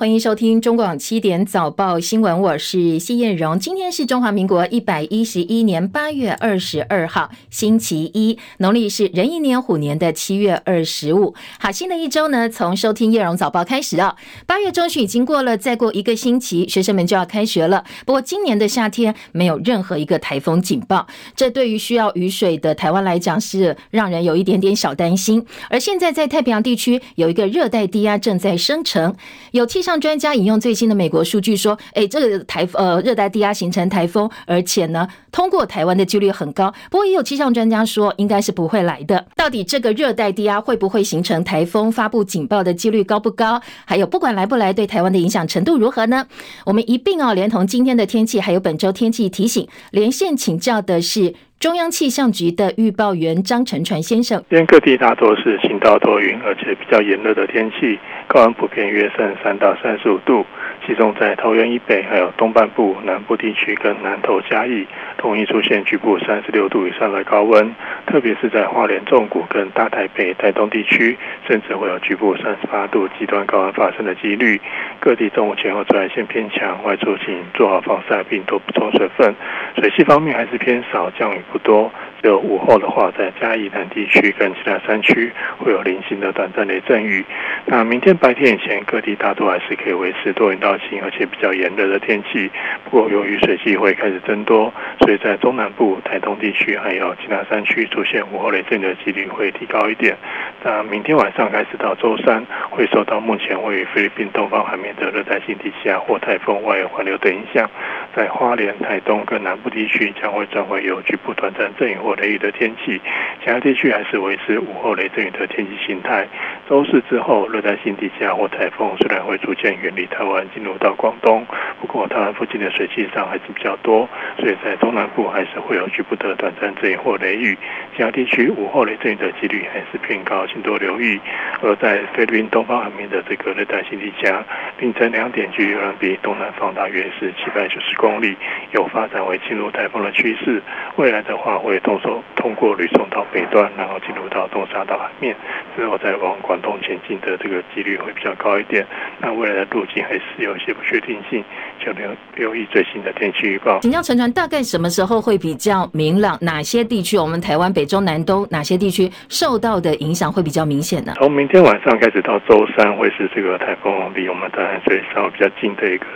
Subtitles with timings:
[0.00, 3.58] 欢迎收听中广七点早报新闻，我是谢燕荣。
[3.58, 11.34] 今天是中华民国一百一十一年八月二十二号，星期一，农历是壬寅年虎年的七月二十五。
[11.58, 14.14] 好，新的一周呢，从收听燕荣早报开始啊。
[14.46, 17.84] 八月中旬已经过了，再过一个星期，学生们就要开学了。
[18.06, 25.44] 不过今年的夏天没有任何一个台风警报，这对于需要雨水的台湾来讲是让人有一点点小担心。
[25.68, 29.16] 而现在在太平洋地区有一个热带低压正在生成，
[29.50, 29.87] 有气。
[29.88, 36.70] 上专家引用最新的美国数据说，哎，这个台呃热带低压形成台风，而且呢通过台湾的几率很高。
[36.90, 39.24] 不过也有气象专家说，应该是不会来的。
[39.34, 43.62] 到底这个热带低压会不会形成台风，发布警报的几率高不高？
[43.86, 46.26] 还有不管来不来，对台湾的影响程度如何呢？
[46.66, 54.38] 我们一并哦，连同今天的天气，还有本周天气提醒，连线请教的是中央气象局的预报员张成传先生。
[54.48, 57.98] 今天各地大多是晴到多云，而且比较炎热的天气。
[58.28, 60.46] 高温普遍约三十三到三十五度，
[60.88, 64.86] 其中在桃园以北、还有东半部、南部地区跟南投嘉义，
[65.22, 67.74] 容易出现局部三十六度以上的高温，
[68.06, 71.14] 特别是在花莲纵谷跟大台北、台东地区，
[71.46, 74.58] 甚至会有局部三十八度极端高温发生的几率。
[74.98, 79.34] 各地中午前后紫外线偏强，外出请做好防晒，并多补充水分。
[79.76, 81.92] 水系方面还是偏少，降雨不多。
[82.20, 87.24] 只有午后的话，在嘉义南地区跟其他山区会有零星的短暂雷阵雨。
[87.64, 92.50] 那明天白天以前，各地大多还是可以维持多云到晴，而且比较炎热的天气。
[92.84, 100.16] 不过，由于水汽会开始增多，所以在中南部、台东地区还有其他山区出现午后雷阵雨的几率会提高一点。
[100.64, 107.70] 那明天晚上开始到周三，会受到目前位于菲律宾东方海面的热带性低气压或台风外环流的影响，
[108.16, 112.98] 在花莲、台东跟南部地区将会转为有局部短暂阵雨或雷雨的天气，
[113.44, 116.26] 其他地区还是维持午后雷阵雨的天气形态。
[116.66, 121.44] 周四之后，热带性低气压或台风虽然会逐渐远离台湾，进入到广东，
[121.82, 127.58] 不过台湾附近的水汽上还是比较多，所以在东南部还是会有局部的短暂阵雨或雷雨。
[127.94, 131.20] 其他地区午后雷阵雨的几率还是偏高，请多留意。
[131.60, 134.42] 而在菲律宾东方海面的这个热带性低气压，
[134.78, 138.34] 凌晨两点距离比东南方大约是七百九十公里，
[138.72, 140.62] 有发展为进入台风的趋势。
[140.96, 142.22] 未来的话会动手。
[142.36, 145.34] 通过吕宋岛北端，然后进入到东沙岛海面，
[145.76, 148.86] 之后再往广东前进的这个几率会比较高一点。
[149.20, 151.44] 那未来的路径还是有一些不确定性，
[151.84, 153.80] 就留留意最新的天气预报。
[153.80, 156.38] 请教陈船，大概什么时候会比较明朗？
[156.40, 157.18] 哪些地区？
[157.18, 161.14] 我们台湾北中南东哪些地区受到的影响会比较明显呢？
[161.16, 166.06] 从明天晚上开始到周三，会是这个台风离我们台湾最稍微比较近的一个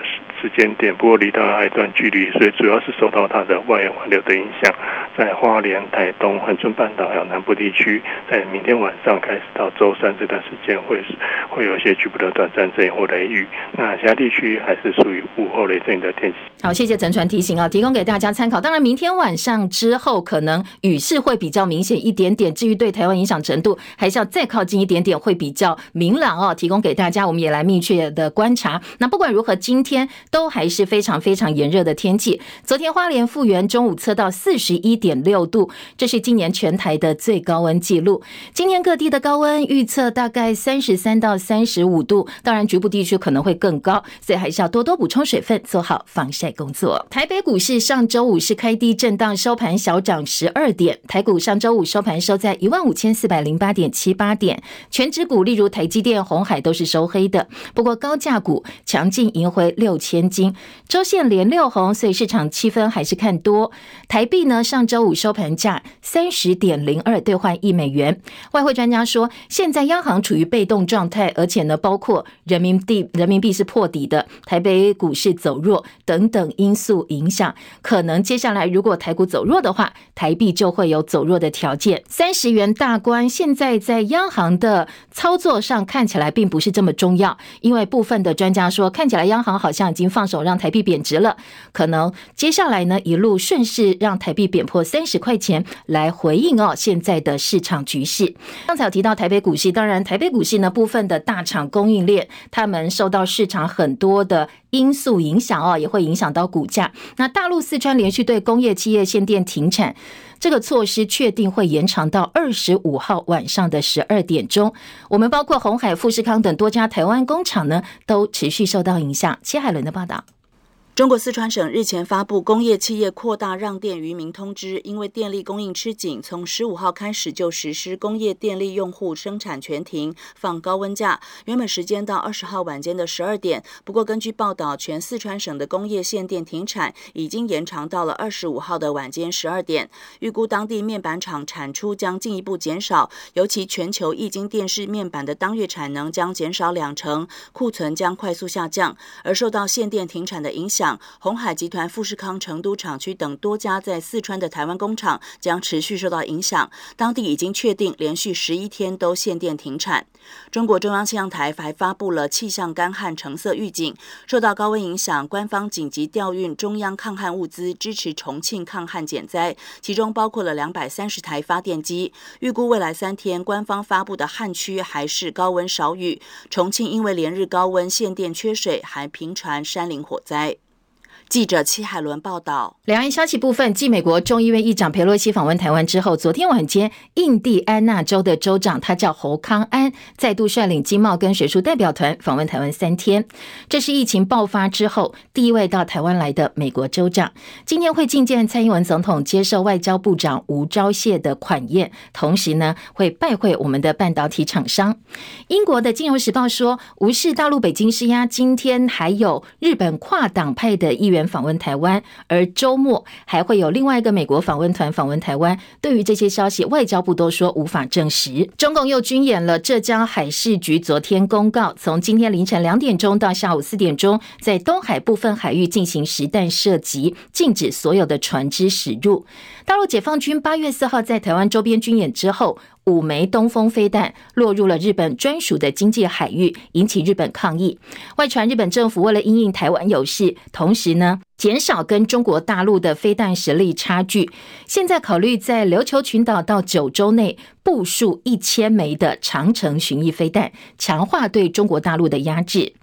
[0.42, 4.74] 时间点，不过离它还一段距离，所以主要是受到它的外环流的影响，
[5.16, 11.00] 在花莲、台东、恒春半岛还有南部地区，在明天晚上开始到周三这段时间，会
[11.48, 13.46] 会有些局部的短暂阵或雷雨。
[13.78, 16.38] 那其他地区还是属于午后雷阵的天气。
[16.60, 18.60] 好，谢谢陈传提醒啊，提供给大家参考。
[18.60, 26.52] 当然，明天晚上之后可能雨势会比较明显一点点，至于对台湾影响程度，还是要再靠近一点点会比较明朗哦。
[26.52, 28.80] 提供给大家，我们也来密切的观察。
[28.98, 30.08] 那不管如何，今天。
[30.32, 32.40] 都还是非常非常炎热的天气。
[32.64, 38.22] 昨天花莲复原中午测到四十一点六度，这是今年全台的最高温记录。
[38.54, 47.06] 今天各地的高温预测大概三十三到三十五度，当然局部地区可能会更高，所以还是要多多补充水分，做好防晒工作。
[47.10, 50.98] 台北股市上周五是开低震荡，收盘小涨十二点。
[51.06, 60.21] 台股上周五收盘收在一万五千四百零八点七八点，权值股例如台积电、红海都是收黑的，不过高价股强劲赢回六千。
[60.28, 60.54] 金
[60.86, 63.72] 周线连六红，所以市场气氛还是看多。
[64.06, 68.20] 台币呢，上周五收盘价三十点零二兑换一美元。
[68.52, 82.02] 外汇专家说，现在央行处于被动状态，而且呢，包括人民币人民币是破底的，台北股市走弱等等因素影响，可能接下来如果台股走弱的话，台币就会有走弱的条件。
[82.06, 90.11] 三十元大关，现在在央行的操作上看起来并不是这么重要，因为部分的专家说，看起来央行好像已经。
[90.12, 91.36] 放手让台币贬值了，
[91.72, 98.34] 可能接下来呢，一路顺势让台币贬破三十块钱来回应哦现在的市场局势。
[98.66, 106.92] 刚才有提到台北股市，当然台北股市呢，部分的大厂供应链，他们受到市场很多的因素影响哦，也会影响到股价。
[107.16, 109.96] 那大陆四川连续对工业企业限电停产。
[110.42, 114.74] 这个措施确定会延长到二十五号晚上的十二点钟。
[115.08, 119.38] 我们包括红海、富士康等多家台湾工厂呢，都持续受到影响。
[119.44, 120.24] 切海伦的报道。
[120.94, 131.18] 中国四川省日前发布工业企业扩大让电于民通知，因为电力供应吃紧，从十五号开始就实施工业电力用户生产全停、放高温假。
[131.46, 139.88] 原本时间到二十号晚间的十二点，不过根据报道，全四川省的工业限电停产已经延长到了二十五号的晚间十二点。
[140.18, 148.94] 预估当地面板厂产出将进一步减少，尤其全球液晶电视面板的当月产能将减少两成，库存将快速下降。
[149.24, 150.81] 而受到限电停产的影响，
[151.20, 160.06] 鸿海集团富士康成都厂区等多家在四川的台湾工厂将持续受到影响，当地已经确定连续十一天都限电停产。
[160.50, 163.94] 中国中央气象台还发布了气象干旱橙色预警，
[164.26, 172.12] 受到高温影响，官方紧急调运中央抗旱物资，支持重庆抗旱减灾，其中包括了两百三十台发电机。
[172.40, 176.20] 预估未来三天，官方发布的旱区还是高温少雨。
[176.50, 180.56] 重庆因为连日高温限电缺水，还频传山林火灾。
[181.32, 182.76] 记者戚海伦报道。
[182.84, 193.24] 两岸消息部分，继美国众议院议长佩洛西访问台湾之后，昨天晚间，印第安纳州的州长他叫侯康安，再度率领经贸跟学术代表团访问台湾三天。
[193.66, 197.32] 这是疫情爆发之后第一位到台湾来的美国州长。
[197.64, 204.98] 今天会觐见蔡英文总统，接受外交部长吴钊燮的款宴，同时呢会拜会我们的半导体厂商。
[205.48, 211.21] 英国的《金融时报》说，无视大陆北京施压，今天还有日本跨党派的议员。
[211.26, 215.58] 访问台湾，而周末还会有另外一个美国访问团访问台湾。
[215.80, 218.48] 对于这些消息，外交部都说无法证实。
[218.56, 229.24] 中共又军演了，浙江海事局昨天公告，从今天凌晨两点钟到下午四点钟，在东海部分海域进行实弹射击，禁止所有的船只驶入。
[229.64, 237.78] 大陆解放军八月四号在台湾周边军演之后，五枚东风飞弹落入了日本专属的经济海域，引起日本抗议。
[238.16, 244.30] 外传日本政府为了因应台湾有事，同时呢减少跟中国大陆的飞弹实力差距，
[244.66, 252.74] 现在考虑在琉球群岛到九州内部署一千枚的长程巡弋飞弹，强化对中国大陆的压制。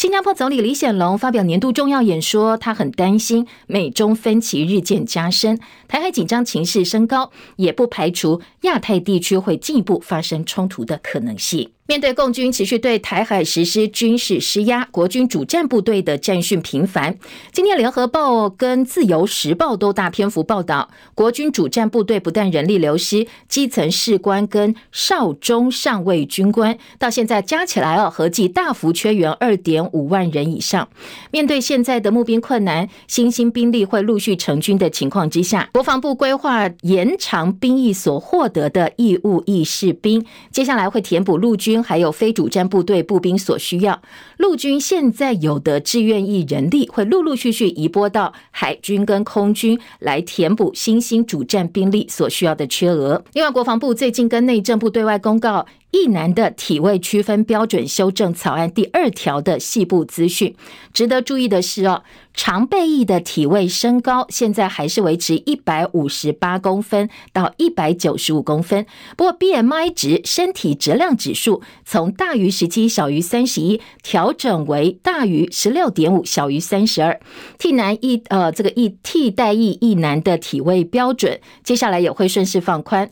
[0.00, 11.72] 新加坡总理李显龙发表年度重要演说，他很担心美中分歧日渐加深，台海紧张情势升高，也不排除亚太地区会进一步发生冲突的可能性。
[11.90, 17.18] 面对共军持续对台海实施军事施压，国军主战部队的战训频繁。
[17.50, 30.88] 今天，《联合报》跟《自由时报》都大篇幅报道，国军主战部队不但人力流失，基层士官跟少中上尉军官到现在加起来哦，合计大幅缺员二点五万人以上。
[31.32, 41.79] 面对现在的募兵困难，新兴兵力会陆续成军的情况之下，国防部规划延长兵役所获得的义务役士兵，接下来会填补陆军。
[41.82, 44.00] 还有非主战部队步兵所需要，
[44.38, 53.22] 陆军现在有的志愿役人力会陆陆续续移拨到海军跟空军来填补新兴主战兵力所需要的缺额。
[53.32, 55.66] 另外，国防部最近跟内政部对外公告。
[55.90, 60.54] 役男的体位区分标准修正草案第二条的细部资讯，
[60.92, 62.02] 值得注意的是哦，
[62.32, 77.20] 常备役的体位身高现在还是维持一百五十八公分到一百九十五公分，不过 BMI 值身体质量指数从大于十七小于三十一调整为大于十六点五小于三十二。
[77.58, 83.10] 替男役呃这个役替代役役男的体位标准，接下来也会顺势放宽。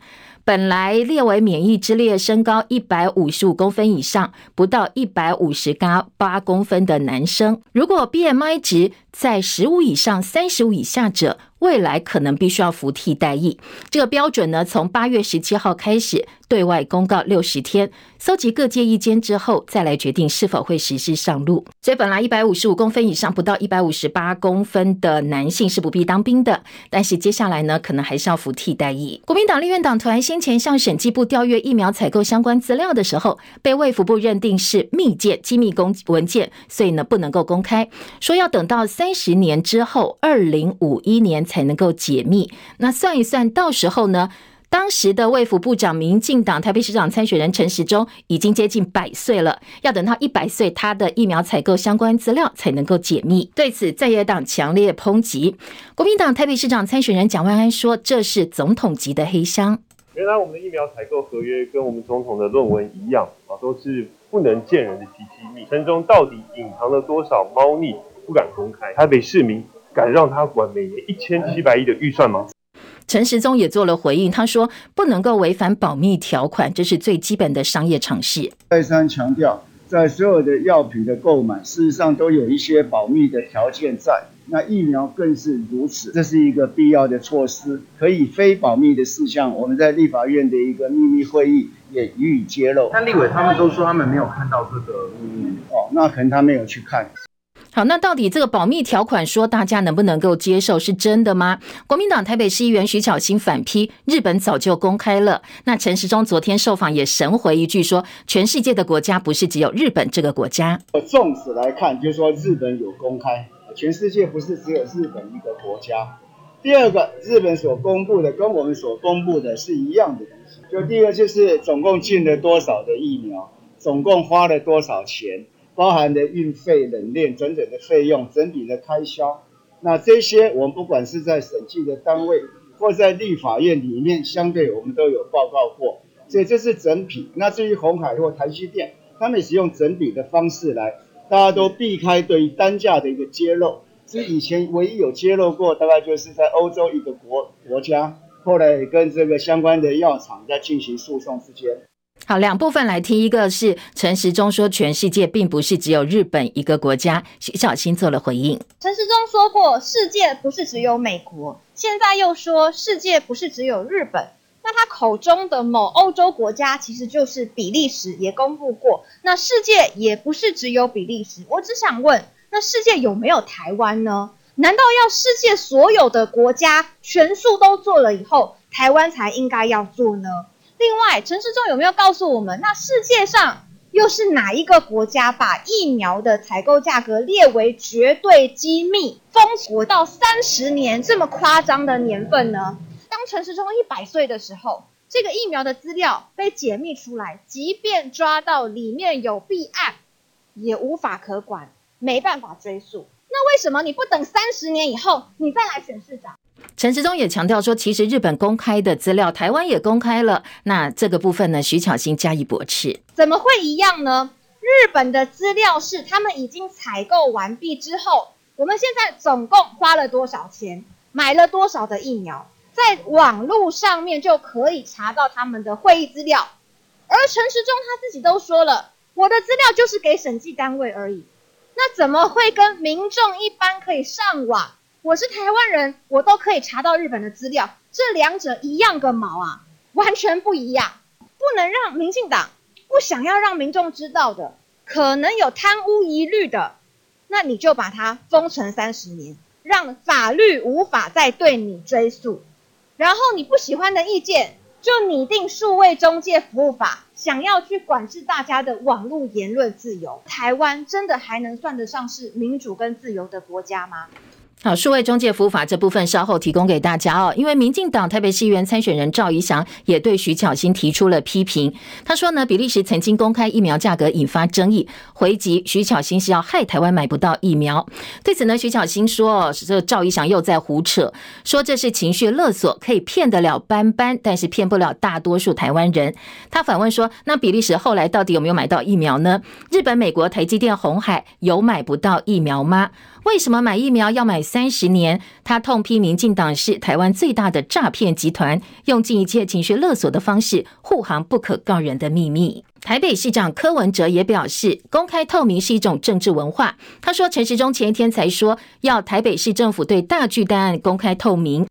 [0.48, 5.76] 本来列为免疫之列，身高一百五十五公分以上，不到一百五十
[6.16, 13.58] 八公分的男生，如果 BMI 值在十五以上、三十五以下者，未来可能必须要服替代役。
[13.90, 21.64] 这个标准呢，从八月十七号开始对外公告六十天，搜集各界意见之后，再来决定是否会实施上路。
[21.82, 29.20] 所以本来一百五十五公分以上，不到一百五十八公分的男性是不必当兵的，但是接下来呢，可能还是要服替代役。
[29.26, 37.88] 国民党立院党团先前向审计部调阅疫苗采购相关资料的时候，被卫福部认定是密件、机密公文件，所以呢不能够公开，
[38.20, 41.47] 说要等到三十年之后，二零五一年。
[41.48, 42.48] 才能够解密。
[42.76, 44.28] 那算一算，到时候呢，
[44.70, 53.50] 当时的卫福部长、民进党台北市长参选人陈时中已经接近百岁了，要等到一百岁，他的疫苗采购相关资料才能够解密。
[53.54, 55.56] 对此，在野党强烈抨击。
[55.94, 59.78] 国民党台北市长参选人蒋万安说：“这是总统级的黑箱。
[60.14, 65.22] 原来我们的疫苗采购合约跟我们总统的论文一样啊，都是不能见人的机
[65.54, 65.64] 密。
[65.70, 67.94] 陈中到底隐藏了多少猫腻，
[68.26, 68.92] 不敢公开。
[68.92, 69.64] 台北市民。”
[69.98, 72.46] 敢让他管每年一千七百亿的预算吗？
[73.08, 78.52] 陈时中也做了回应，他说不能够违反保密条款，这是最基本的商业常识。
[78.70, 84.22] 再三强调，在所有的药品的购买，事实上都有一些保密的条件在。
[84.50, 87.82] 那疫苗更是如此，这是一个必要的措施。
[87.98, 92.88] 可以非保密的事项，我们在立法院的一个秘密会议也予以揭露。
[92.92, 97.10] 但立委他们都说他们没有看到这个秘密哦，那可能他没有去看。
[97.78, 101.60] 好，那到底这个保密条款说大家能不能够接受是真的吗？
[101.86, 105.40] 国民党台北市议员徐巧芯反批，日本早就公开了。
[105.62, 110.80] 那陈时中昨天受访也神回一句说，全世界的国家不是只有日本这个国家。
[111.06, 116.18] 纵使来看，就是说日本有公开，全世界不是只有日本一个国家。
[116.60, 120.60] 第二个，日本所公布的跟我们所公布的是一样的东西。
[120.72, 125.46] 就第一个就是总共进了多少的疫苗，总共花了多少钱。
[125.78, 129.44] 包含的运费、冷链、整整的费用、整体的开销，
[129.80, 132.42] 那这些我们不管是在审计的单位，
[132.78, 137.30] 或在立法院里面，相对我们都有报告过，所以这是整体。
[137.34, 140.96] 那至于红海或台积电，他们使用整体的方式来，
[141.30, 143.76] 大家都避开对于单价的一个揭露。
[144.04, 151.82] 所以以前唯一有揭露过，大概就是在欧洲一个国国家，后来跟这个相关的药厂在进行诉讼之间。
[152.26, 158.60] 好，两部分来听，一个是陈时中说全世界并不是只有日本一个国家，徐巧芯做了回应。
[158.80, 164.28] 陈时中说过，世界不是只有美国，现在又说世界不是只有日本，
[164.62, 171.40] 那他口中的某欧洲国家其实就是比利时，也公布过，那世界也不是只有比利时。
[171.48, 174.32] 我只想问，那世界有没有台湾呢？
[174.56, 180.28] 难道要世界所有的国家全数都做了以后，台湾才应该要做呢？
[180.78, 192.78] 另外，陈时中有没有告诉我们，那世界上又是哪一个国家把疫苗的采购价格列为绝对机密，封锁到三十年这么夸张的年份呢？
[193.08, 199.96] 当陈时中一百岁的时候，这个疫苗的资料被解密出来，即便抓到里面有弊案，
[200.54, 203.08] 也无法可管，没办法追溯。
[203.30, 206.38] 那为什么你不等三十年以后，你再来选市长？
[206.76, 210.44] 陈时中也强调说，其实日本公开的资料，台湾也公开了。
[210.62, 213.00] 那这个部分呢，徐巧芯加以驳斥。
[213.14, 214.30] 怎么会一样呢？
[214.60, 226.48] 日本的资料是他们已经采购完毕之后，我们现在总共花了多少钱，买了多少的疫苗，在网络上面就可以查到他们的会议资料。
[227.06, 231.24] 而陈时中他自己都说了，我的资料就是给审计单位而已。
[231.74, 234.72] 那怎么会跟民众一般可以上网？
[235.08, 239.62] 我是台湾人，我都可以查到日本的资料，这两者一样个毛啊，
[239.94, 240.92] 完全不一样。
[241.18, 242.50] 不能让民进党
[242.88, 246.74] 不想要让民众知道的，可能有贪污疑虑的，
[247.26, 252.42] 那你就把它封存三十年，让法律无法再对你追诉。
[252.98, 260.22] 然后你不喜欢的意见，就拟定数位中介服务法，想要去管制大家的网络言论自由。
[260.26, 264.08] 台湾真的还能算得上是民主跟自由的国家吗？
[264.60, 267.32] 好，数位中介服务法这部分稍后提供给大家哦。
[267.36, 271.72] 因为民进党台北市议员参选人赵怡翔也对徐巧芯提出了批评。
[272.04, 277.86] 他说呢，比利时曾经公开疫苗价格引发争议，回击徐巧芯是要害台湾买不到疫苗。
[278.24, 281.12] 对此呢，徐巧芯说，这赵怡翔又在胡扯，
[281.44, 286.12] 说这是情绪勒索，可以骗得了班班，但是骗不了大多数台湾人。
[286.50, 289.40] 他反问说，那比利时后来到底有没有买到疫苗呢？
[289.70, 292.90] 日本、美国、台积电、红海有买不到疫苗吗？
[293.28, 295.20] 为什么买疫苗要买三十年？
[295.44, 302.64] 他痛批民进党是台湾最大的诈骗集团，用尽一切情绪勒索的方式护航不可告人的秘密。
[302.80, 306.78] 台北市长柯文哲也表示，公开透明是一种政治文化。
[307.02, 311.66] 他说，陈时中前一天才说要台北市政府对大巨蛋案公开透明。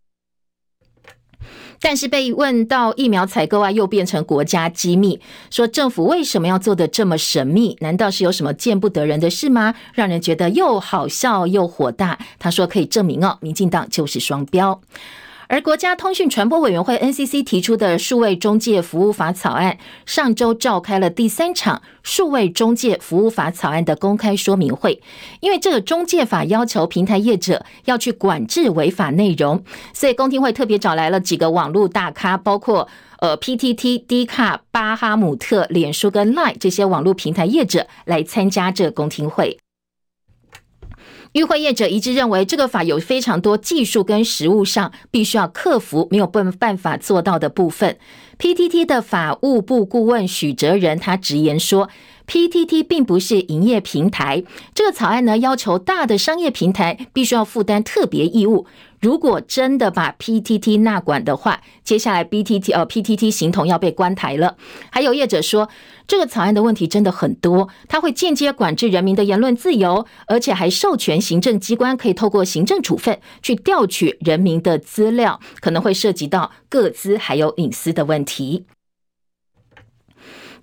[1.80, 5.20] 但是被问到疫苗采购啊，又变成国家机密，
[5.50, 7.78] 说政府为什么要做的这么神秘？
[7.82, 9.76] 难道是有什么见不得人的事吗？
[9.94, 12.18] 让人觉得又好笑又火大。
[12.40, 14.82] 他说可以证明哦，民进党就是双标。
[15.50, 25.02] 而国家通讯传播委员会 NCC 提出的数位中介服务法草案，上周召开了第三场数位中介服务法草案的公开说明会。
[25.40, 29.64] 因为这个中介法要求平台业者要去管制违法内容，
[29.94, 32.90] 所以公听会特别找来了几个网络大咖，包括
[33.20, 39.58] 呃 PTT、D 卡、巴哈姆特、脸书跟 Line 这些网络平台业者来参加这公听会。
[41.34, 47.98] 与会业者一致认为，这个法有非常多技术跟实务上必须要克服没有办办法做到的部分。
[48.40, 51.90] PTT 的法务部顾问许哲仁他直言说
[52.28, 54.44] ，PTT 并不是营业平台。
[54.76, 58.68] 这个草案呢，要求大的商业平台必须要负担特别义务，
[59.00, 64.58] 如果真的把 PTT 纳管的话，接下来 BTT 呃 PTT 形同要被关台了。
[64.92, 65.70] 还有业者说，
[66.08, 78.66] 这个草案的问题真的很多，它会间接管制人民的言论自由，而且还授权行政机关可以透过行政处分去调取人民的资料，可能会涉及到个资还有隐私的问题。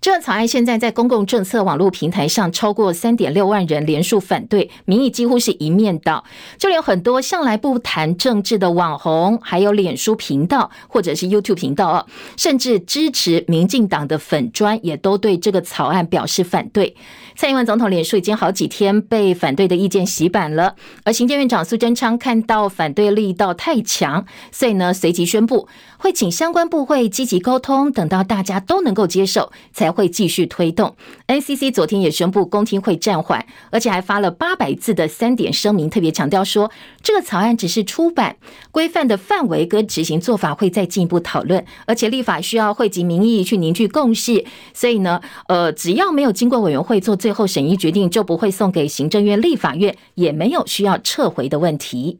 [0.04, 6.23] 这草案现在在公共政策网络平台上超过三点六万人连署反对，民意几乎是一面倒。
[6.58, 12.04] 就连很多向来不谈政治的网红，还有脸书频道或者是 YouTube 频道啊，
[12.37, 16.94] 甚至支持民进党的粉砖，也都对这个草案表示反对。
[17.34, 30.94] 蔡英文总统脸书已经好几天被反对的意见洗版了，而行政院长苏贞昌看到反对力道太强，所以呢随即宣布会请相关部会积极沟通，等到大家都能够接受，才会继续推动。
[31.26, 36.70] NCC 昨天也宣布公听会暂缓，而且还发了八百字的三点声明，特别强调说
[37.02, 38.36] 这个草案只是初版，
[38.70, 47.14] 规范的范围跟执行做法会再进一步讨论，而且立法需要汇集民意去凝聚共识，所以呢，呃，只要没有经过委员会做。
[47.14, 52.18] 最后审议决定就不会送给行政院、立法院，也没有需要撤回的问题。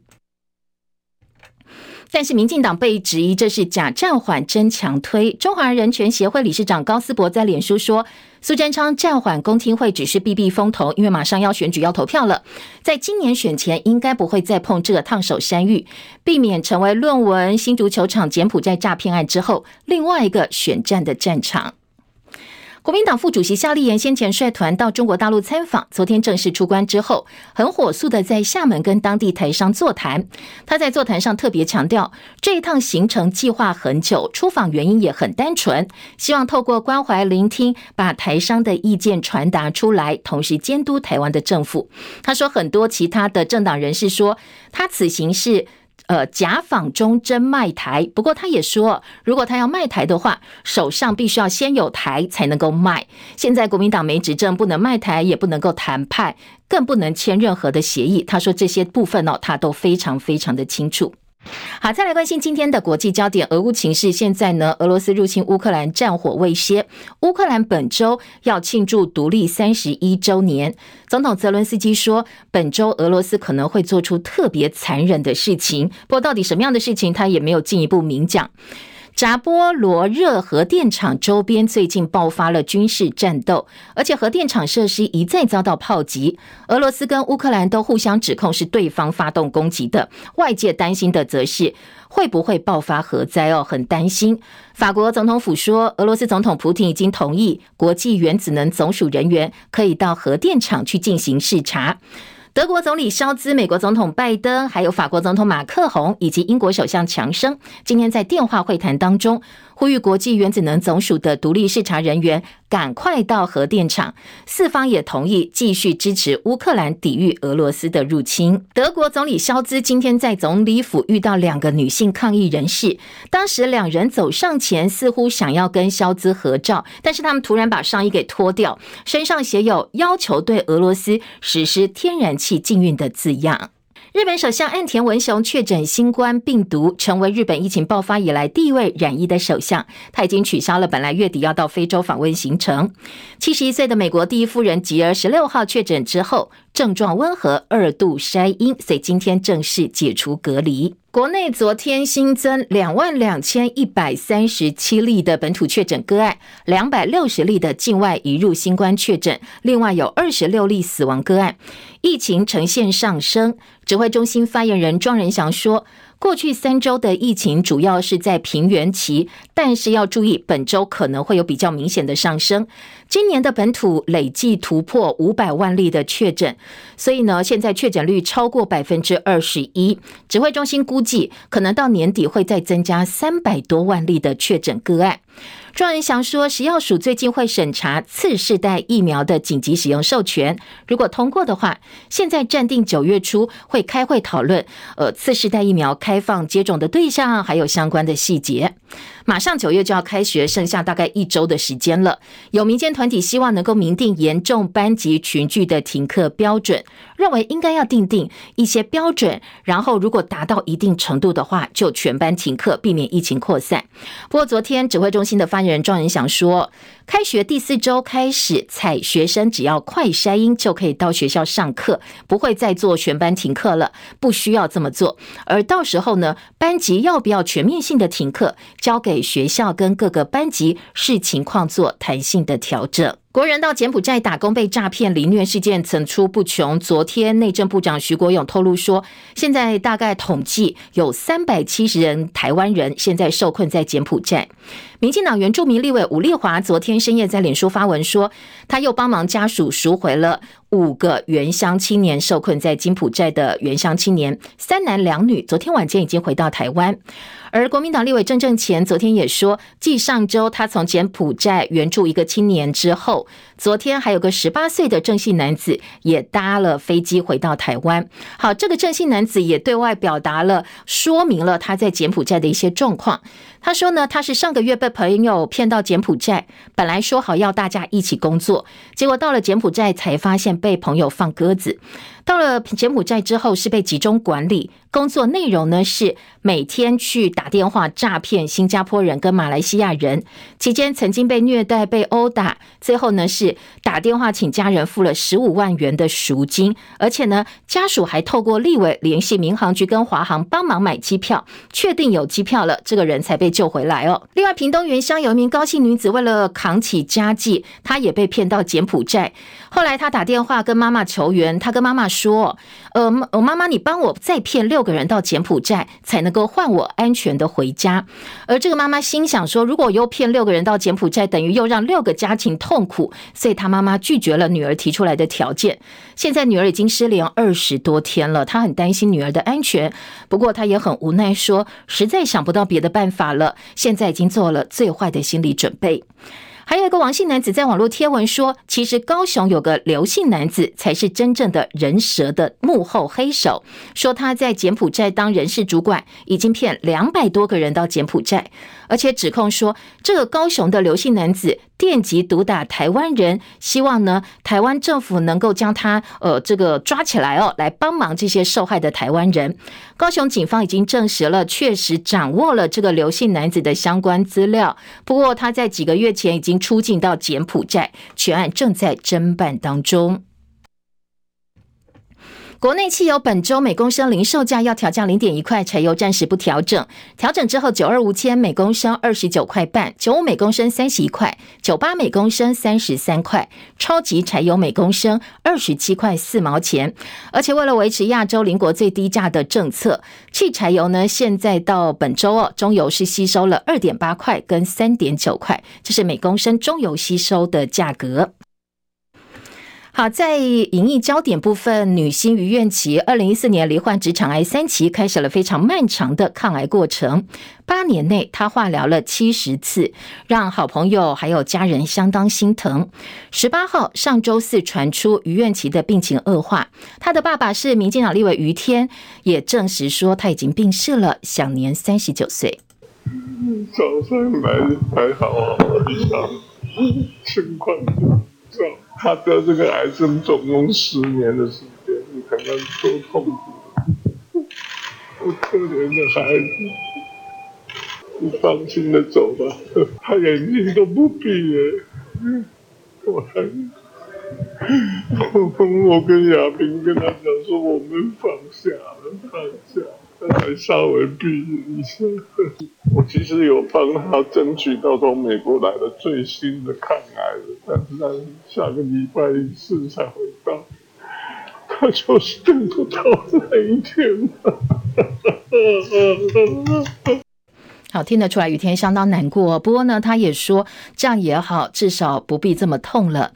[2.11, 5.33] 但是民进党被质疑这是假暂缓真强推。
[5.33, 8.05] 中华人权协会理事长高思博在脸书说，
[8.41, 12.43] 苏贞昌暂缓公听会只是避避风头，因为马上要选举要投票了，
[12.83, 15.85] 在今年选前应该不会再碰这个烫手山芋，
[16.23, 21.73] 避免成为论文、新足球场、柬埔寨诈骗案之后另外一个选战的战场。
[22.85, 27.25] 国民党副主席夏立言先前率团到中国大陆参访，昨天正式出关之后，
[27.55, 30.27] 很火速的在厦门跟当地台商座谈。
[30.67, 35.87] 他在座谈上特别强调，这一趟行程计划很久，出访原因也很单纯，
[36.19, 41.89] 希望透过关怀聆听，把台商的意见传达出来，同时监督台湾的政府。
[42.21, 44.37] 他说，很多其他的政党人士说，
[44.71, 45.65] 他此行是。
[46.07, 48.09] 呃，假仿中真卖台。
[48.13, 53.07] 不过他也说，如果他要卖台的话，手上必须要先有台才能够卖。
[53.35, 56.35] 现在国民党没执政，不能卖台，也不能够谈判，
[56.67, 58.23] 更不能签任何的协议。
[58.23, 61.13] 他说这些部分哦，他都非常非常的清楚。
[61.79, 64.11] 好，再来关心今天的国际焦点，俄乌情势。
[64.11, 66.87] 现在呢，俄罗斯入侵乌克兰，战火未歇。
[67.21, 70.75] 乌克兰本周要庆祝独立三十一周年。
[71.07, 75.89] 总统泽伦斯基说，本周俄罗斯可能会做出特别残忍的事情。
[76.07, 78.49] 不过，到底什么样的事情，他也没有进一步明讲。
[79.15, 86.37] 扎波罗热核电厂周边最近爆发了军事战斗，而且核电厂设施一再遭到炮击。
[86.67, 91.73] 俄罗斯跟乌克兰都互相指控是对方发动攻击的，外界担心的则是
[92.09, 94.37] 会不会爆发核灾哦，很担心。
[94.73, 101.99] 法国总统府说，俄罗斯总统普京已经同意国际原子能总署人员可以到核电厂去进行视察。
[102.55, 109.41] 德国总理肖兹、美国总统拜登，还有法国总统马克宏以及英国首相强生，今天在电话会谈当中，
[109.75, 114.15] 呼吁国际原子能总署的独立视察人员赶快到核电厂。
[114.45, 118.65] 四方也同意继续支持乌克兰抵御俄罗斯的入侵。
[118.73, 122.97] 德国总理肖兹今天在总理府遇到两个女性抗议人士，
[123.29, 133.71] 当时两人走上前，似乎想要跟肖兹合照，但是他们突然把上衣给脱掉，身上写有要求对俄罗斯实施天然气禁运的字样。
[134.15, 139.85] 日本首相岸田文雄确诊新冠病毒，成为日本疫情爆发以来第一位染疫的首相。
[140.13, 142.93] 他已经取消了本来月底要到非洲访问行程。
[143.39, 150.95] 七十一岁的美国第一夫人吉尔十六号确诊之后，症状温和，二度筛阴，所以今天正式解除隔离。
[151.11, 161.55] 国内昨天新增两万两千一百三十七例的本土确诊个案，两百六十例的境外移入新冠确诊，另外有二十六例死亡个案，
[162.01, 163.57] 疫情呈现上升。
[163.85, 165.85] 指挥中心发言人庄人祥说，
[166.17, 172.65] 过去三周的疫情主要是在平原期，但是要注意，本周可能会有比较明显的上升。
[173.07, 176.57] 今年的本土累计突破五百万例的确诊，
[176.97, 179.99] 所以呢，现在确诊率超过百分之二十一。
[180.27, 185.19] 指挥中心估计，可能到年底会再增加三百多万例的确诊个案。
[185.75, 190.57] 庄人祥说，食药署最近会审查次世代疫苗的紧急使用授权，
[190.87, 198.75] 如果通过的话，现在暂定九月初会开会讨论，呃，次世代疫苗开放接种的对象，还有相关的细节。
[199.25, 202.19] 马上九月就要开学，剩下大概一周的时间了。
[202.51, 206.83] 有民间团体希望能够明定严重班级群聚的停课标准，
[207.17, 213.83] 认为应该要定定一些标准，然后如果达到一定程度的话，就全班停课，避免疫情扩散。
[214.29, 216.71] 不过昨天指挥中心的发言人庄人祥说，
[217.05, 225.17] 开学第四周开始采学生只要快筛音就可以到学校上课，不会再做全班停课了，不需要这么做。
[225.45, 233.15] 而到时候呢，班级要不要全面性的停课，交给学校跟各个班级视情况做弹性的调整。
[233.35, 236.79] 国人到柬埔寨打工被诈骗凌虐事件层出不穷。
[236.79, 239.03] 昨天内政部长徐国勇透露说，
[239.35, 244.47] 现在大概统计有三百七十人台湾人现在受困在柬埔寨。
[244.99, 248.31] 民进党原住民立委吴丽华昨天深夜在脸书发文说，
[248.69, 256.97] 他又帮忙家属赎回了五个原乡青年受困在柬埔寨的原乡青年，三男两女，昨天晚间已经回到台湾。
[257.55, 268.09] 而国民党立委郑正前昨天也说，继上周他从柬埔寨援助一个青年之后，昨天还有个十八岁的郑姓男子也搭了飞机回到台湾。
[268.37, 273.21] 好，这个郑姓男子也对外表达了，说明了他在柬埔寨的一些状况。
[273.65, 281.79] 他说呢，他是上个月被朋友骗到柬埔寨，本来说好要大家一起工作，结果到了柬埔寨才发现被朋友放鸽子。
[282.23, 290.23] 到了柬埔寨之后是被集中管理，工作内容呢是每天去打电话诈骗新加坡人跟马来西亚人，
[290.59, 304.21] 期间曾经被虐待、被殴打，最后呢是打电话请家人付了十五万元的赎金，而且呢家属还透过立委联系民航局跟华航帮忙买机票，确定有机票了，这个人才被救回来哦。
[304.33, 309.31] 另外，屏东原乡有一名高姓女子为了扛起家计，她也被骗到柬埔寨，
[309.69, 312.57] 后来她打电话跟妈妈求援，她跟妈妈说。
[312.93, 318.05] 呃，我妈妈，你帮我再骗六个人到柬埔寨，才能够换我安全的回家。
[318.47, 325.77] 而这个妈妈心想说，如果又骗六个人到柬埔寨，等于又让六个家庭痛苦，所以她妈妈拒绝了女儿提出来的条件。
[326.15, 329.91] 现在女儿已经失联二十多天了，她很担心女儿的安全，
[330.29, 333.44] 不过她也很无奈，说实在想不到别的办法了，
[333.75, 336.03] 现在已经做了最坏的心理准备。
[336.67, 348.49] 还有一个王姓男子在网络贴文说，其实高雄有个刘姓男子才是真正的人蛇的幕后黑手，说他在柬埔寨当人事主管，已经骗两百多个人到柬埔寨。
[348.87, 359.55] 而且指控说，这个高雄的刘姓男子电击毒打台湾人，希望呢台湾政府能够将他呃这个抓起来哦，来帮忙这些受害的台湾人。
[359.97, 364.75] 高雄警方已经证实了，确实掌握了这个刘姓男子的相关资料。
[365.03, 370.23] 不过他在几个月前已经出境到柬埔寨，全案正在侦办当中。
[372.59, 376.85] 国内汽油本周每公升零售价要调降零点一块，柴油暂时不调整。
[377.17, 386.93] 调整之后，九二五千每公升二十九块半，九五每公升三十一块，九八每公升三十三块，超级柴油每公升二十七块四毛钱。
[387.31, 398.33] 而且为了维持亚洲邻国最低价的政策，汽柴油呢现在到本周哦，中油是吸收了二点八块跟三点九块，这是每公升中油吸收的价格。
[399.97, 407.25] 好，在影艺焦点部分，女星于愿琪，二零一四年罹患直肠癌三期，开始了非常漫长的抗癌过程。
[407.65, 409.93] 八年内，她化疗了七十次，
[410.27, 412.89] 让好朋友还有家人相当心疼。
[413.31, 416.67] 十八号，上周四传出于愿琪的病情恶化，
[416.99, 418.89] 她的爸爸是民进党立委于天，
[419.23, 422.59] 也证实说他已经病逝了，享年三十九岁。
[423.71, 426.29] 早上来还好啊，晚上
[427.23, 427.77] 情况
[428.97, 432.47] 他得这个癌症总共十年的时间，你看看
[432.81, 434.45] 多痛苦！
[435.21, 436.45] 我可怜的孩子，
[438.19, 439.45] 你放心的走吧，
[440.01, 441.57] 他眼睛都不闭耶。
[443.05, 443.41] 我还，
[445.87, 449.41] 我跟亚萍跟他讲说，我们放下了，放
[449.73, 449.81] 下。
[450.29, 451.27] 还稍微避
[451.67, 452.03] 一下。
[452.95, 458.09] 我其实有帮他争取到从美国来的最新的抗癌的，但是他
[458.47, 459.21] 下个礼拜
[459.55, 460.63] 四才会到，
[461.67, 464.59] 他就是等不到那一天了。
[467.91, 469.57] 好，听得出来，雨天相当难过。
[469.57, 473.31] 不过呢，他也说这样也好，至少不必这么痛了。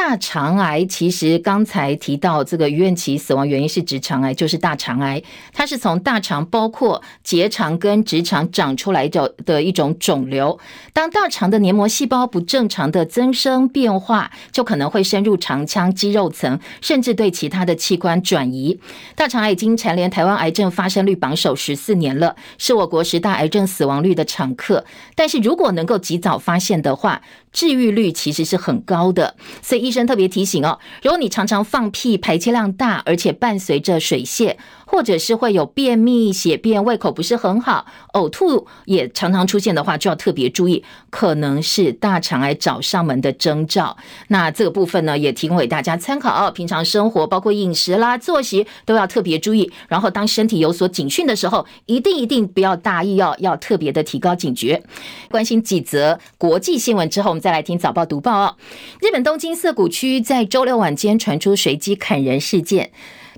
[0.00, 5.20] 大肠癌其实刚才提到这个于愿琪死亡原因是直肠癌，就是大肠癌，
[5.52, 10.56] 它是从大肠包括结肠跟直肠长出来的的一种肿瘤。
[10.92, 18.78] 当大肠的黏膜细胞不正常的增生变化，就可能会深入肠腔肌肉层，甚至对其他的器官转移。
[19.16, 24.84] 大肠癌已经蝉联台湾癌症发生率榜首十四年了，是我国十大癌症死亡率的常客，
[25.16, 27.20] 但是如果能够及早发现的话，
[27.52, 29.34] 治愈率其实是很高的。
[29.60, 34.58] 所以医生特别提醒哦，如果你常常放屁、排气量大，而且伴随着水泄，
[34.90, 43.98] 或者是会有便秘、血便、胃口不是很好、呕吐也常常出现的话，就要特别注意，可能是大肠癌找上门的征兆。
[44.28, 46.50] 那这个部分呢，也提供给大家参考哦。
[46.50, 49.70] 平常生活包括饮食啦、作息都要特别注意。
[49.88, 54.82] 然后当身体有所警讯的时候，一定一定不要大意哦，要特别的提高警觉。
[55.30, 58.56] 关心几则国际新闻之后，我们再来听早报读报哦。
[59.02, 62.90] 日本东京涩谷区在周六晚间传出随机砍人事件。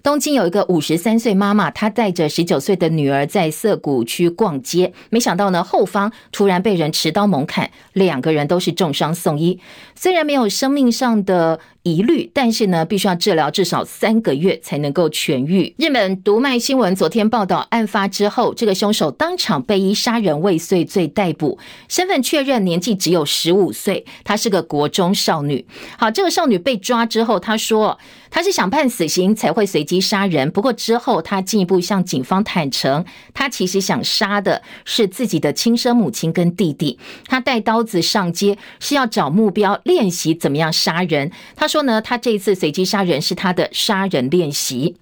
[0.02, 9.60] 东京有一个五十三岁妈妈，她带着十九岁的女儿在涩谷区逛街，没想到呢，后方突然被人持刀猛砍，两个人都是重伤送医，
[9.94, 15.74] 虽然没有生命上的疑虑，但是呢，必须要治疗至少三个月才能够痊愈。
[15.78, 25.64] 日本读卖新闻昨天报道，案发之后，这个凶手当场被以杀人未遂罪逮捕，身份确认，年纪只有十五岁，她是个国中少女。
[25.96, 27.98] 好，这个少女被抓之后，她说
[28.30, 36.98] 她是想判死刑才会随机杀人，不过之后她进一步向警方坦诚，她其实想杀的是自己的亲生母亲跟弟弟。
[37.24, 41.32] 她带刀子上街是要找目标练习怎么样杀人。
[41.56, 41.69] 她。
[41.70, 44.96] 说呢，他这一次随机杀人是他的杀人练习。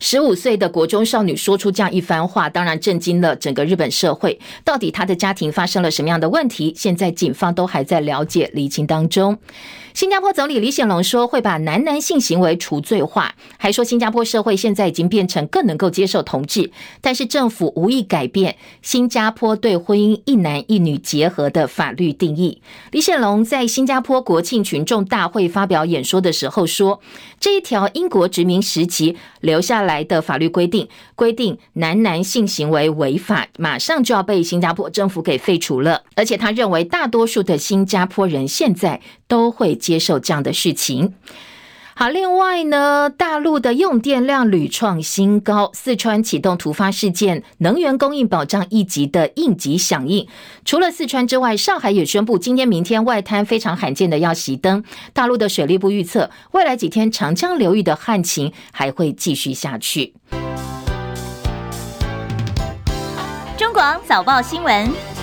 [0.00, 4.38] 十五岁的国中少女说出这样一番话，当然震惊了整个日本社会。
[4.64, 6.72] 到底她的家庭发生了什么样的问题？
[6.76, 9.38] 现在警方都还在了解厘清当中。
[9.94, 22.60] 新加坡总理李显龙说会把男男性行为除罪化，还说新加坡社会现在已经变成更能够接受同志，但是政府无意改变新加坡对婚姻一男一女结合的法律定义。
[22.90, 27.00] 李显龙在新加坡国庆群众大会发表演说的时候说，
[27.38, 39.74] 这一条英国殖民时期留留下来的法律规定，规定男男性行为违法，马上就要被新加坡政府给废除了，而且他认为大多数的新加坡人现在都会。
[39.84, 41.12] 接受这样的事情。
[41.96, 50.26] 好，另外呢，大陆的用电量屡创新高，四川启动突发事件能源供应保障一级的应急响应。
[50.64, 54.82] 除了四川之外，上海也宣布今天、明天外滩非常罕见的要熄灯。
[55.12, 60.14] 大陆的水利部预测，未来几天长江流域的旱情还会继续下去。
[63.56, 65.13] 中广早报新闻。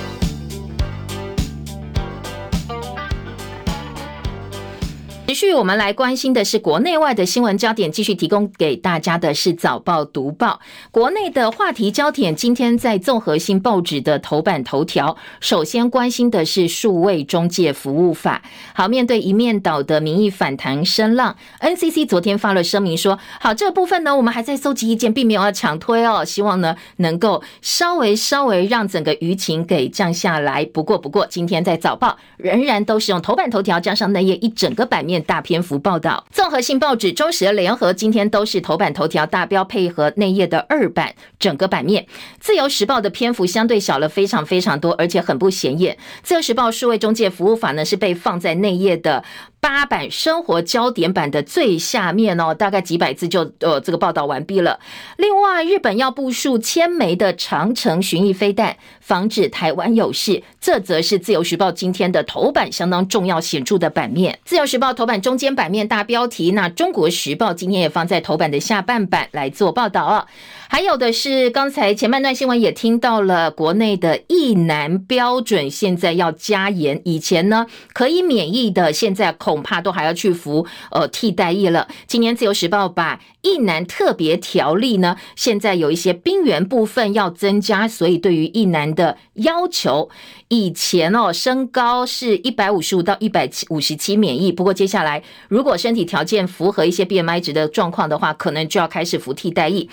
[5.32, 7.90] 继续，我们来关心的是国内外的新闻焦点。
[7.90, 10.60] 继续提供给大家的是早报读报。
[10.92, 18.42] 国内的话题焦点，今天在综合性报纸的头版头条，首先关心的是数位中介服务法。
[18.74, 30.66] 好，面对一面倒的民意反弹声浪，NCC 昨天发了声明说：好，这部分呢，我们还在搜集意见，并没有要强推哦，希望呢能够稍微稍微让整个舆情给降下来。
[30.66, 35.21] 不过，不过，今天在早报仍然都是用头版头条加上内页一整个版面。
[35.22, 42.06] 大篇幅报道，综合性报纸中时联合今天都是头版头条大标，配合内页的二版整个版面。
[42.40, 45.98] 自由时报的篇幅相对小了非常非常多，而且很不显眼。
[46.24, 49.24] 自由时报数位中介服务法呢，是被放在内页的。
[49.62, 54.80] 八版生活焦点版的最下面哦，大概几百字就呃这个报道完毕了。
[55.18, 60.44] 另外，日本要部署千枚的长程巡弋飞弹，防止台湾有事。
[60.60, 64.40] 这则是自由时报今天的头版相当重要显著的版面。
[64.44, 70.26] 自由时报头版中间版面大标题，那中国时报今天也放在头版的下半版来做报道啊。
[70.68, 77.02] 还有的是，刚才前半段新闻也听到了，国内的役男标准现在要加严。
[77.04, 81.90] 以前呢可以免疫的，现在恐怕都还要去服呃替代役了。
[82.08, 90.10] 今年自由时报把役男特别条例呢，现在有一些兵员部分要增加，所以对于役男的要求，
[90.48, 99.90] 以前哦身高是一百五十五到一百五十七免疫，不过接下来如果身体条件符合一些 BMI 值的状况的话，可能就要开始服替代役。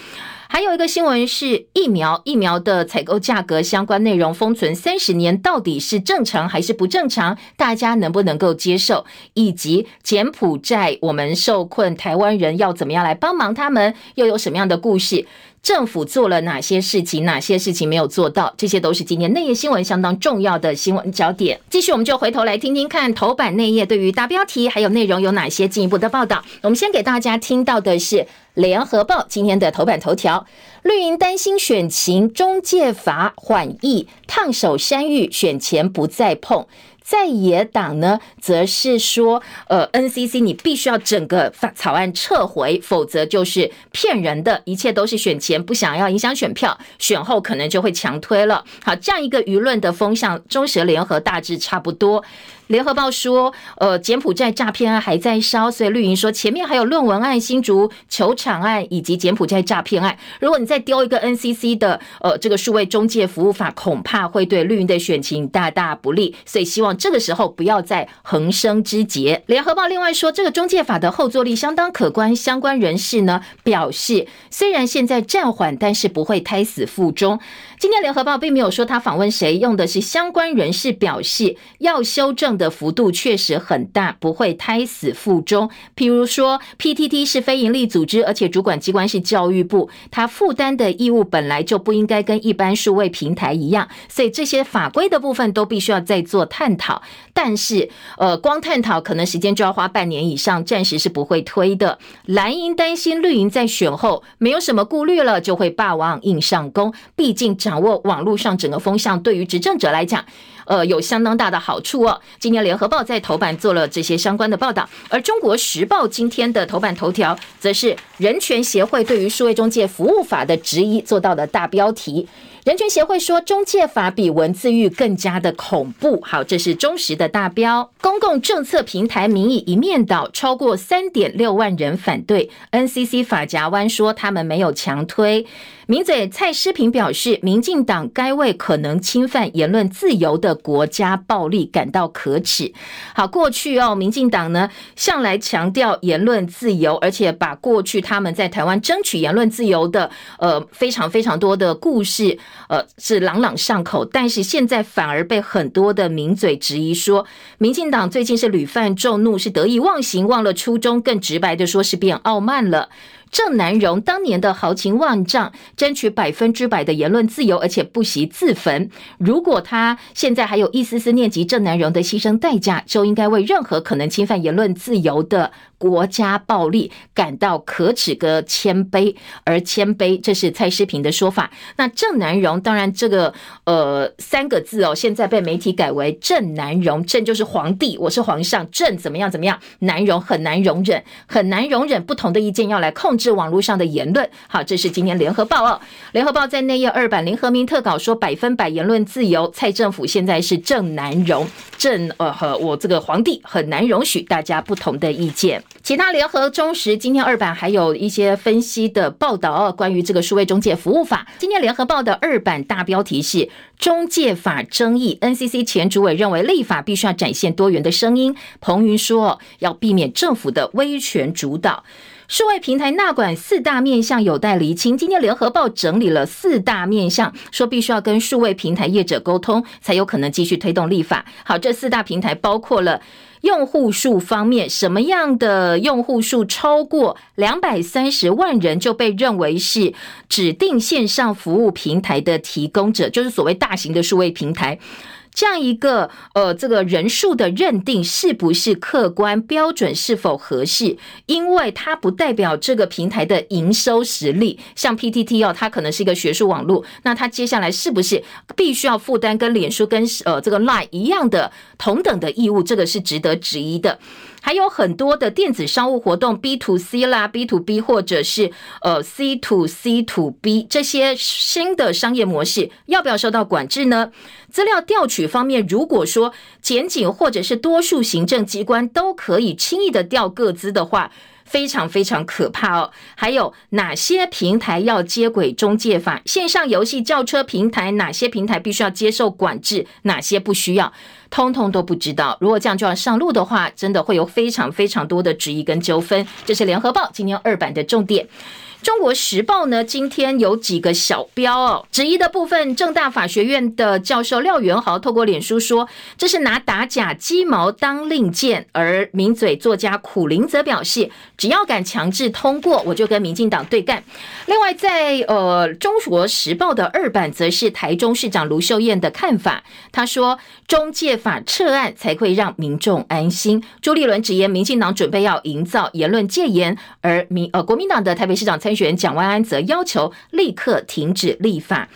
[0.51, 7.37] 还有一个新闻是疫苗，疫苗的采购价格相关内容封存三十年，到底是正常还是不正常？
[7.57, 9.05] 大家能不能够接受？
[9.35, 13.95] 以及柬埔寨我们受困台湾人要怎么样来帮忙他们？
[14.15, 15.27] 又有什么样的故事？
[15.63, 17.25] 政府做了哪些事情？
[17.25, 18.55] 哪些事情没有做到？
[18.57, 21.61] 这些都是今天内页新闻相当重要的新闻焦点。
[21.69, 26.43] 继续，我们就回头来听听看头版内页对于大标题还有内容有哪些进一步的报道。
[26.63, 28.27] 我们先给大家听到的是。
[28.59, 30.45] 联合报今天的头版头条：
[30.83, 36.67] 绿营担心选情中介法缓议，烫手山芋，选前不再碰。
[37.01, 48.65] 在野党呢，则是说，呃，NCC 你必须要整个法草案撤回，否则就是骗人的，一切都是选前不想要影响选票，选后可能就会强推了。
[48.83, 52.25] 好，这样一个舆论的风向，中时联合大致差不多。
[52.69, 60.17] 联合报说，呃，柬埔寨诈骗案还在烧，所以绿营说前面还有论文案、新竹球场案以及柬埔寨诈骗案。
[60.41, 66.35] 如果你再丢一个 NCC 的呃这个数位中介服务法，恐怕会对绿营的选情大大不利。
[66.45, 69.43] 所以希望这个时候不要再横生枝节。
[69.47, 77.41] 联合报另外说，这个中介法的后坐力相当可观，相关人士呢表示，虽然现在暂缓，但是不会胎死腹中。
[77.79, 85.71] 今天联合报并没有说他访问谁，用的是相关人士表示要修正的幅度确实很大，不会胎死腹中。
[85.95, 97.03] 譬如说，PTT 是非营利组织，而且主管机关是教育部，他负担的义务本来就不应该跟一般数位平台一样，所以这些法规的部分都必须要再做探讨。
[97.33, 102.01] 但是，呃，光探讨可能时间就要花半年以上，暂时是不会推的。
[102.27, 107.57] 蓝营担心绿营在选后没有什么顾虑了，就会霸王硬上弓，毕竟。
[107.69, 110.25] 掌握网络上整个风向，对于执政者来讲，
[110.65, 112.19] 呃，有相当大的好处哦。
[112.39, 122.27] 今天联合报在头版做了这些相关的报道，而中国时报今天的头版头条则是人权协会对于数位中介服务法的质疑做到了大标题。
[122.65, 126.21] 人权协会说，中介法比文字狱更加的恐怖。
[126.23, 127.91] 好，这是中时的大标。
[128.01, 132.51] 公共政策平台民意一面倒，超过三点六万人反对。
[132.73, 135.47] NCC 法夹弯说，他们没有强推。
[135.89, 142.71] 名嘴蔡诗平表示，民进党该为可能侵犯言论自由的国家暴力感到可耻。
[143.15, 152.39] 好，过去哦，民进党呢向来强调言论自由，而且把过去他们在台湾争取言论自由的呃非常非常多的故事。
[152.69, 157.25] 呃，是朗朗上口，但是现在反而被很多的名嘴质疑说，
[157.57, 162.91] 民进党最近是屡犯众怒，是得意忘形，忘了初衷，更直白的说是变傲慢了。
[163.31, 168.91] 郑南榕当年的豪情万丈，争取百分之百的言论自由，而且不惜自焚。
[169.19, 179.15] 如果他现在还有一丝丝念及郑南榕的牺牲代价，就应该为任何可能侵犯言论自由的国家暴力感到可耻跟谦卑。
[179.45, 181.51] 而谦卑，这是蔡诗萍的说法。
[181.77, 187.05] 那郑南榕，当然这个呃三个字哦，现在被媒体改为郑南榕。
[187.05, 189.59] 郑就是皇帝，我是皇上，郑怎么样怎么样？
[189.81, 195.81] 南荣很难容忍，很难容忍不同的意见要来控制网络上的言论，好，这是今天联合报哦。
[196.13, 205.63] 联合报在内页二版林和明特稿说，百分百言论自由，蔡政府现在是正难容，正呃和我这个皇帝很难容许大家不同的意见。
[205.83, 211.27] 其他联合中时今天二版还有一些分析的报道哦，关于这个数位中介服务法。
[211.39, 218.35] 今天联合报的二版大标题是中介法争议，NCC 前主委认为立法必须要展现多元的声音。
[218.61, 221.85] 彭云说要避免政府的威权主导。
[222.29, 224.99] 数位平台纳管四大面向有待厘清。
[224.99, 231.25] 今天联合报整理了四大面向，说必须要跟数位平台业者沟通，才有可能继续推动立法。
[231.43, 233.01] 好，这四大平台包括了
[233.41, 239.95] 用户数方面，什么样的用户数超过两百三十万人就被认为是
[240.29, 244.79] 指定线上服务平台的提供者，就是所谓大型的数位平台。
[245.39, 250.99] 这样一个呃，这个人数的认定是不是客观标准，是否合适？
[251.27, 254.59] 因为它不代表这个平台的营收实力。
[254.75, 258.21] 像 PTT 哦，它可能是一个学术网络，那它接下来是不是
[258.57, 262.61] 必须要负担跟脸书跟呃这个 Line 一样的同等的义务？
[262.61, 264.01] 这个是值得质疑的。
[264.41, 268.51] 还有很多的电子商务活动，B to C 啦，B to B 或者是
[268.83, 274.13] 呃 C to C to B 这些新的商业模式，要不要受到管制呢？
[274.51, 281.11] 资料调取方面，如果说检警或者是多数行政机关都可以轻易的调各资的话，
[281.49, 282.91] 非常非常可怕哦！
[283.17, 286.21] 还有哪些平台要接轨中介法？
[286.27, 289.87] 线上游戏轿车平台哪些平台必须要接受管制？
[290.03, 290.93] 哪些不需要？
[291.31, 292.37] 通通都不知道。
[292.41, 296.27] 如果这样就要上路的话，真的会有非常非常多的质疑跟纠纷。
[296.45, 298.27] 这是联合报今天二版的重点。
[298.83, 314.03] 中国时报呢，今天有几个小标哦，质疑的部分，政大法学院的教授廖元豪透过脸书说，这是拿打假鸡毛当令箭，而名嘴作家苦苓则表示，只要敢强制通过，我就跟民进党对干。
[314.47, 323.63] 另外在，在呃中国时报的二版，则是台中市长卢秀燕的看法，他说，中介法撤案才会让民众安心。
[323.83, 328.59] 朱立伦直言，民进党准备要营造言论戒严，而民呃国民党的台北市长。
[328.69, 331.89] 参选蒋万安则要求立刻停止立法。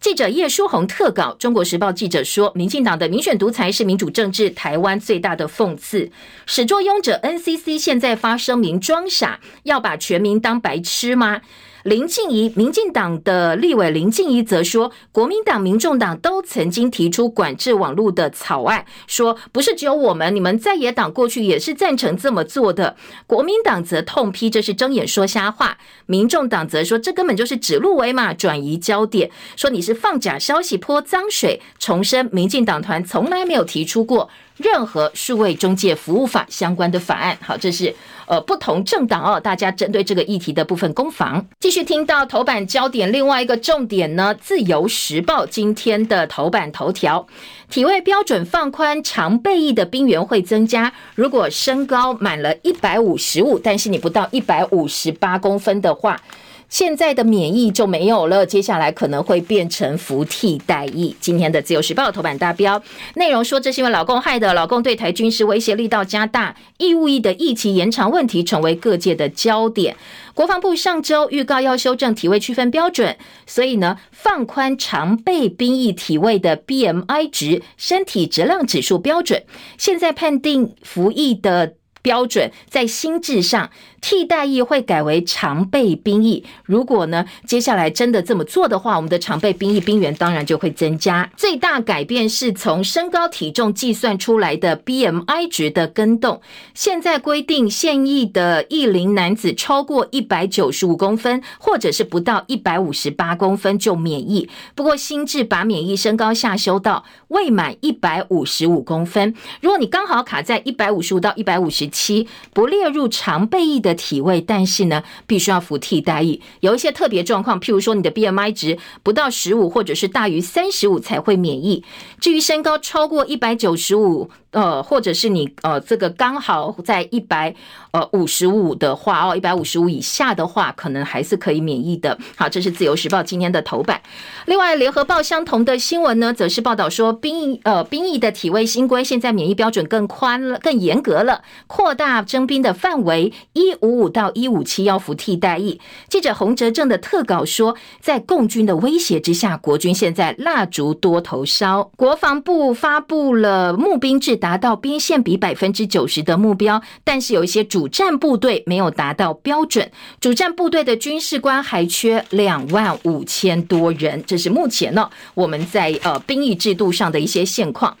[0.00, 6.10] 记者叶书红特稿，《中国时报》记者说，民进党的民选独裁是民主政治台湾最大的讽刺。
[6.46, 11.42] 始作俑者 NCC 现在发声明装傻，要把全民当白痴吗？
[11.84, 22.96] 林静仪，民进党的立委林静仪则说，国民党、民众党都曾经提出管制网络的草案，说不是只有我们，你们在野党过去也是赞成这么做的。
[23.26, 25.76] 国民党则痛批这是睁眼说瞎话，
[26.06, 37.36] 民众党则说这根本就是指鹿为马，转移焦点，说你是放假消息泼脏水，重申民进党团从来没有提出过任何数位中介服务法相关的法案。
[37.42, 37.94] 好，这是。
[38.26, 43.12] 呃，不同政党哦，大家针对这个议题的部分攻防，继续听到头版焦点。
[43.12, 47.26] 另外一个重点呢，《自由时报》今天的头版头条，
[47.68, 50.92] 体位标准放宽，长背翼的兵员会增加。
[51.14, 56.20] 如果身高满了一百五十五，但是你不到一百五十八公分的话。
[56.68, 61.14] 现在的免疫就没有了，接下来可能会变成服替代役。
[61.20, 62.82] 今天的自由时报头版大标
[63.14, 69.96] 内容说，这是因为老共害的，老共对台军事威胁力道加大，义务役的役期延长问题成为各界的焦点。
[70.34, 79.44] 国防部上周预告要修正体位区分标准，所以呢，放宽常备兵役体位的 BMI 值、身体质量指数标准。
[79.78, 83.70] 现在判定服役的标准在心智上。
[84.04, 86.44] 替代役会改为常备兵役。
[86.66, 91.30] 如果呢，接下来真的这么做的话，我们的常备兵役兵员当然就会增加。
[91.38, 96.42] 最大改变是从身高体重计算出来的 BMI 值的更动。
[96.74, 104.50] 现在规定，现役的役龄男子超过一百九十五公分，或者是不到一百五十八公分就免役。
[104.74, 109.34] 不过新制把免役身高下修到未满一百五十五公分。
[109.62, 113.93] 如果你刚好卡在一百五十五到一百五十七，不列入常备役的。
[113.94, 116.40] 体位，但是呢，必须要服替代役。
[116.60, 121.84] 有一些特别状况，譬如说你的 BMI 值不到十五，或者是大于三十五才会免疫。
[122.20, 124.30] 至于身高超过一百九十五。
[124.54, 127.52] 呃，或者是你呃，这个刚好在一百
[127.90, 132.16] 呃五十五的话哦，一百五十五以下的话，可能还是可以免疫的。
[132.36, 134.00] 好，这是自由时报今天的头版。
[134.46, 145.80] 另外，联合报相同的新闻呢，则是报道说兵役呃兵役的体位新规，现在免疫标准更宽了，更严格了，扩大征兵的范围，一五五到一五七要服替代役。
[146.08, 151.90] 记者洪哲正的特稿说，在共军的威胁之下，国军现在蜡烛多头烧。
[151.96, 154.38] 国防部发布了募兵制。
[154.44, 159.90] 达到兵线比百分之九十的目标，但是有一些主战部队没有达到标准。
[160.20, 167.96] 主战部队的军事官还缺两万五千多人，这是目前呢我们在呃兵役制度上的一些现况。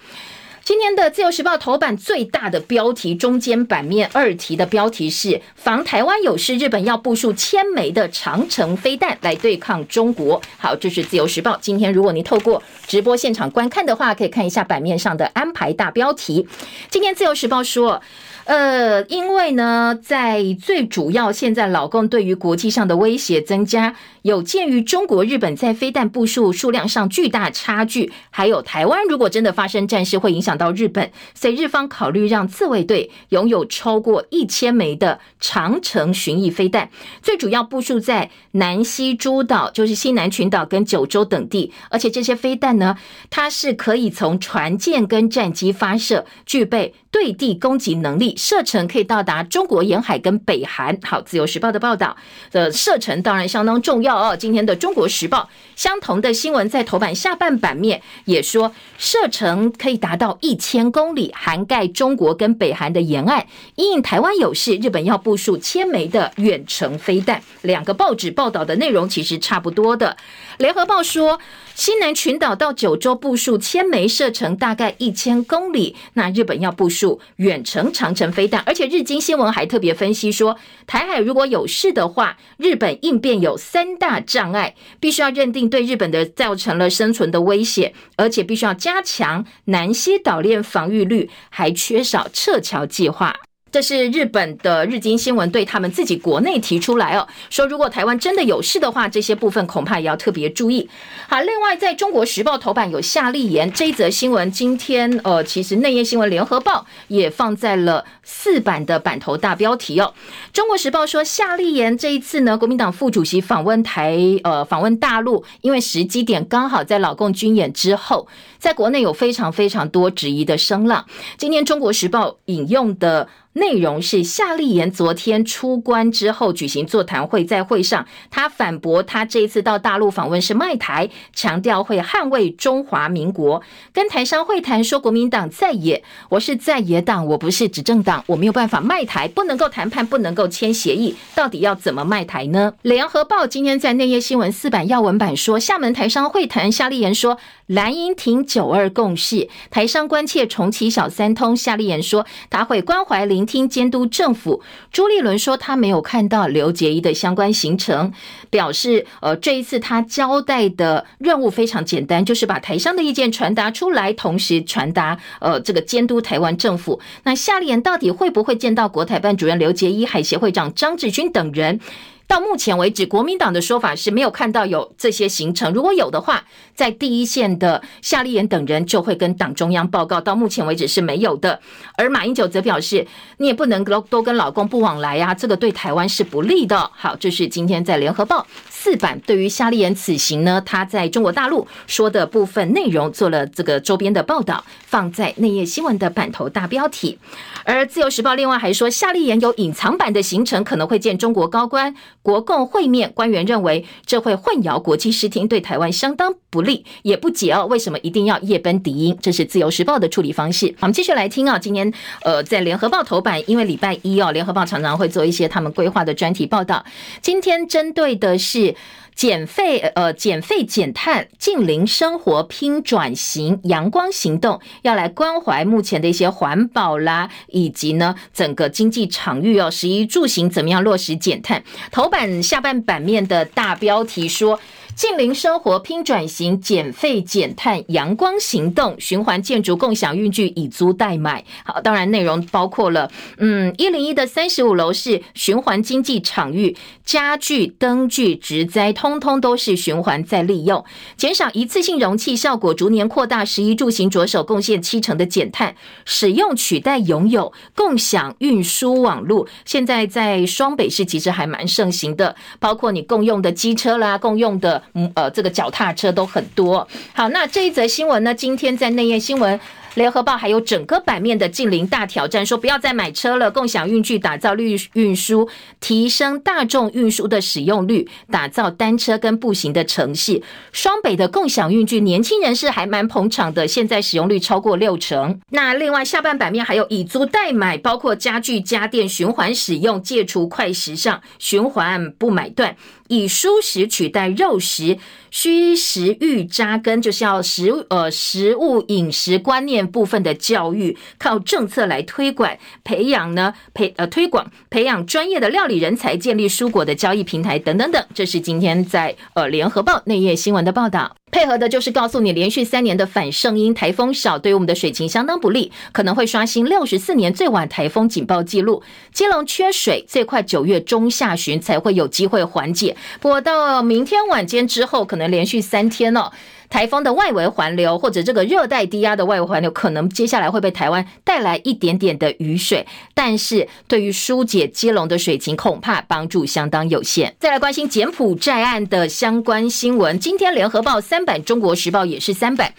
[0.64, 10.40] 今天的自由时报头版最大的标题，中间版面二题的标题是“防台湾有事，日本要部署千枚的长城飞弹来对抗中国”。
[10.56, 11.58] 好，这是自由时报。
[11.60, 16.48] 今天如果您透过直播现场观看的话，可以看一下版面上的安排大标题。
[16.88, 18.00] 今天自由时报说。
[18.46, 36.88] 呃，因为呢，在最主要，现在老共对于国际上的威胁增加，有鉴于中国、日本在飞弹部署数量上巨大差距，还有台湾如果真的发生战事，会影响到日本，所以日方考虑让自卫队拥有超过一千枚的长城巡弋飞弹，
[37.20, 42.96] 最主要部署在南西诸岛，就是西南群岛跟九州等地，而且这些飞弹呢，
[43.28, 48.34] 它是可以从船舰跟战机发射，具备对地攻击能力。
[48.38, 50.98] 射程可以到达中国沿海跟北韩。
[51.02, 52.16] 好，自由时报的报道
[52.50, 54.36] 的射程当然相当重要哦。
[54.36, 63.46] 今天的中国时报相同的新闻在头版下半版面也说，射程可以达到一千公里，涵盖中国跟北韩的沿岸。
[63.76, 67.42] 因台湾有事，日本要部署千枚的远程飞弹。
[67.62, 70.16] 两个报纸报道的内容其实差不多的。
[70.58, 71.40] 联合报说。
[71.74, 75.96] 西南群岛到九州部署千枚，射程大概一千公里。
[76.12, 80.56] 那日本要部署远程长程飞弹，而且日经新闻还特别分析说，
[80.86, 93.34] 台海如果有事的话，日本应变有三大障碍，必须要认定对日本的造成了生存的威胁，而且必须要加强南西岛链防御率，还缺少撤侨计划。
[93.74, 100.88] 这是日本的日经新闻对他们自己国内提出来哦，说如果台湾真的有事的话，这些部分恐怕也要特别注意。
[101.28, 110.14] 好，另外在中国时报头版有夏立言这一则新闻，今天呃，其实内页新闻联合报也放在了四版的版头大标题哦。
[110.52, 121.04] 中国时报说夏立言这一次呢，国民党副主席访问台呃访问大陆，因为时机点刚好在老共军演之后，在国内有非常非常多质疑的声浪。
[121.36, 123.26] 今天中国时报引用的。
[123.54, 133.62] 内容是夏立言昨天出关之后举行座谈会，在会上他反驳他这一次到大陆访问是卖台，强调会捍卫中华民国。
[133.92, 142.74] 跟台商会谈说国民党在野，我是在野党，我不是执政党，我没有办法卖台，不能够谈判，不能够签协议，到底要怎么卖台呢？
[142.82, 154.62] 联合报今天在内页新闻四版要闻版说，厦门台商会谈，夏立言说蓝营挺九二共识，台商关切重启小三通，夏立言说他会关怀林聆听监督政府。
[154.90, 158.10] 朱立伦说他没有看到刘杰一的相关行程，
[158.48, 166.98] 表示呃这一次他交代的任务非常简单，就是把台商的意见传达出来，同时传达呃这个监督台湾政府。
[167.24, 171.78] 那夏立言到底会不会见到国台办主任刘杰一、海协会长张志军等人？
[172.26, 175.72] 到目前为止，国民党的说法是没有看到有这些行程。
[175.72, 176.42] 如果有的话，
[176.74, 180.20] 在第一线的夏立言等人就会跟党中央报告。
[180.20, 181.60] 到目前为止是没有的。
[181.96, 183.06] 而马英九则表示，
[183.36, 186.90] 你也不能都都跟老公不往来呀，这个对台湾是不利的。
[186.94, 197.18] 好，这是今天在联合报四版对于夏立言此行呢，他在中国大陆说的部分内容做了这个周边的报道，放在内页新闻的版头大标题。
[197.64, 201.94] 而自由时报另外还说，夏立言有隐藏版的行程，可能会见中国高官。
[202.24, 209.18] 国共会面，官员认为这会混淆国际视听，对台湾相当不利，也不解哦，为什么一定要夜奔敌英？
[209.20, 210.74] 这是自由时报的处理方式。
[210.80, 216.82] 我们继续来听啊，今天呃，在联合报头版，因为礼拜一哦，联合报常常会做一些他们规划的专题报道，
[217.20, 218.74] 今天针对的是。
[219.14, 231.62] 减费呃，减费减碳，近零生活拼转型，阳光行动要来关怀目前的一些环保啦，以及呢整个经济场域哦，十一住行怎么样落实减碳？
[231.90, 234.58] 头版下半版面的大标题说。
[234.96, 241.44] 近邻生活拼转型，减废减碳，阳光行动，循环建筑共享运具以租代买。
[241.64, 250.84] 好，当然内容包括了，嗯，一零一的三十五楼是循环经济场域，家具、灯具、植栽，通通都是循环再利用，
[251.16, 255.74] 减少一次性容器，效果逐年扩大，十一住行着手贡献七成的减碳，
[256.04, 264.83] 使用取代拥有，共享运输网络，现在在双北市其实还蛮盛行的，包括你共用的机车啦，共用的。
[264.94, 266.86] 嗯，呃，这个脚踏车都很多。
[267.14, 269.58] 好，那这一则新闻呢，今天在内页新闻。
[269.94, 280.42] 联合报还有整个版面的近邻大挑战，说不要再买车了，共享运具，打造绿运输，提升大众运输的使用率，打造单车跟步行的城市。
[280.72, 285.40] 双北的共享运具，年轻人是还蛮捧场的，现在使用率超过六成。
[285.50, 292.76] 那另外下半版面还有以租代买，包括家具家电循环使用，戒除快时尚，循环不买断，
[293.08, 294.98] 以蔬食取代肉食，
[295.30, 299.84] 需食育扎根，就是要食呃食物饮食观念。
[299.86, 302.50] 部分的教育靠政策来推广
[302.82, 311.14] 培养呢，培呃推广培养专业的料理人才，建立蔬果的交易平台等等等，这是今天在呃联合报内页新闻的报道。
[311.34, 318.84] 配合的就是告诉你，连续三年的反圣婴台风少，对于我们的水情相当不利，可能会刷新六十四年最晚台风警报记录。
[319.12, 326.32] 基隆缺水，最快九月中下旬才会有机会缓解，不过到明天晚间之后，可能连续三天了。
[326.74, 337.32] 台风的外围环流或者这个热带低压的外围环流，可能接下来会被台湾带来一点点的雨水，但是对于疏解基隆的水情，恐怕帮助相当有限。
[337.38, 342.74] 再来关心柬埔寨案的相关新闻，今天联合报三版，中国时报也是三版。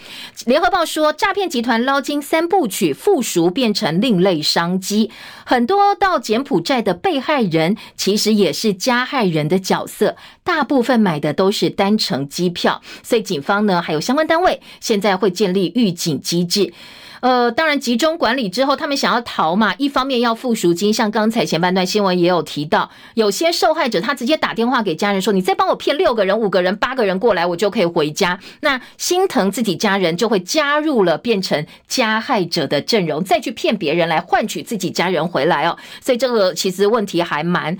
[0.45, 5.09] 联合报说，诈骗集团捞金三部曲，富赎变成另类商机，
[5.45, 13.83] 很多到柬埔寨的被害人其实也是加害人的角色，大部分买的都是单程机票，所以警方呢。
[13.85, 16.73] 还有相关单位现在会建立预警机制，
[17.19, 35.77] 呃，当然集中管理之后，他们想要逃嘛，一方面要付赎金，像刚才前半段新闻也有提到，有些受害者他直接打电话给家人说：“你再帮我骗六个人、五个人、八个人过来，我就可以回家。”那心疼自己家人，就会加入了变成加害者的阵容，再去骗别人来换取自己家人回来哦。
[36.01, 37.77] 所以这个其实问题还蛮。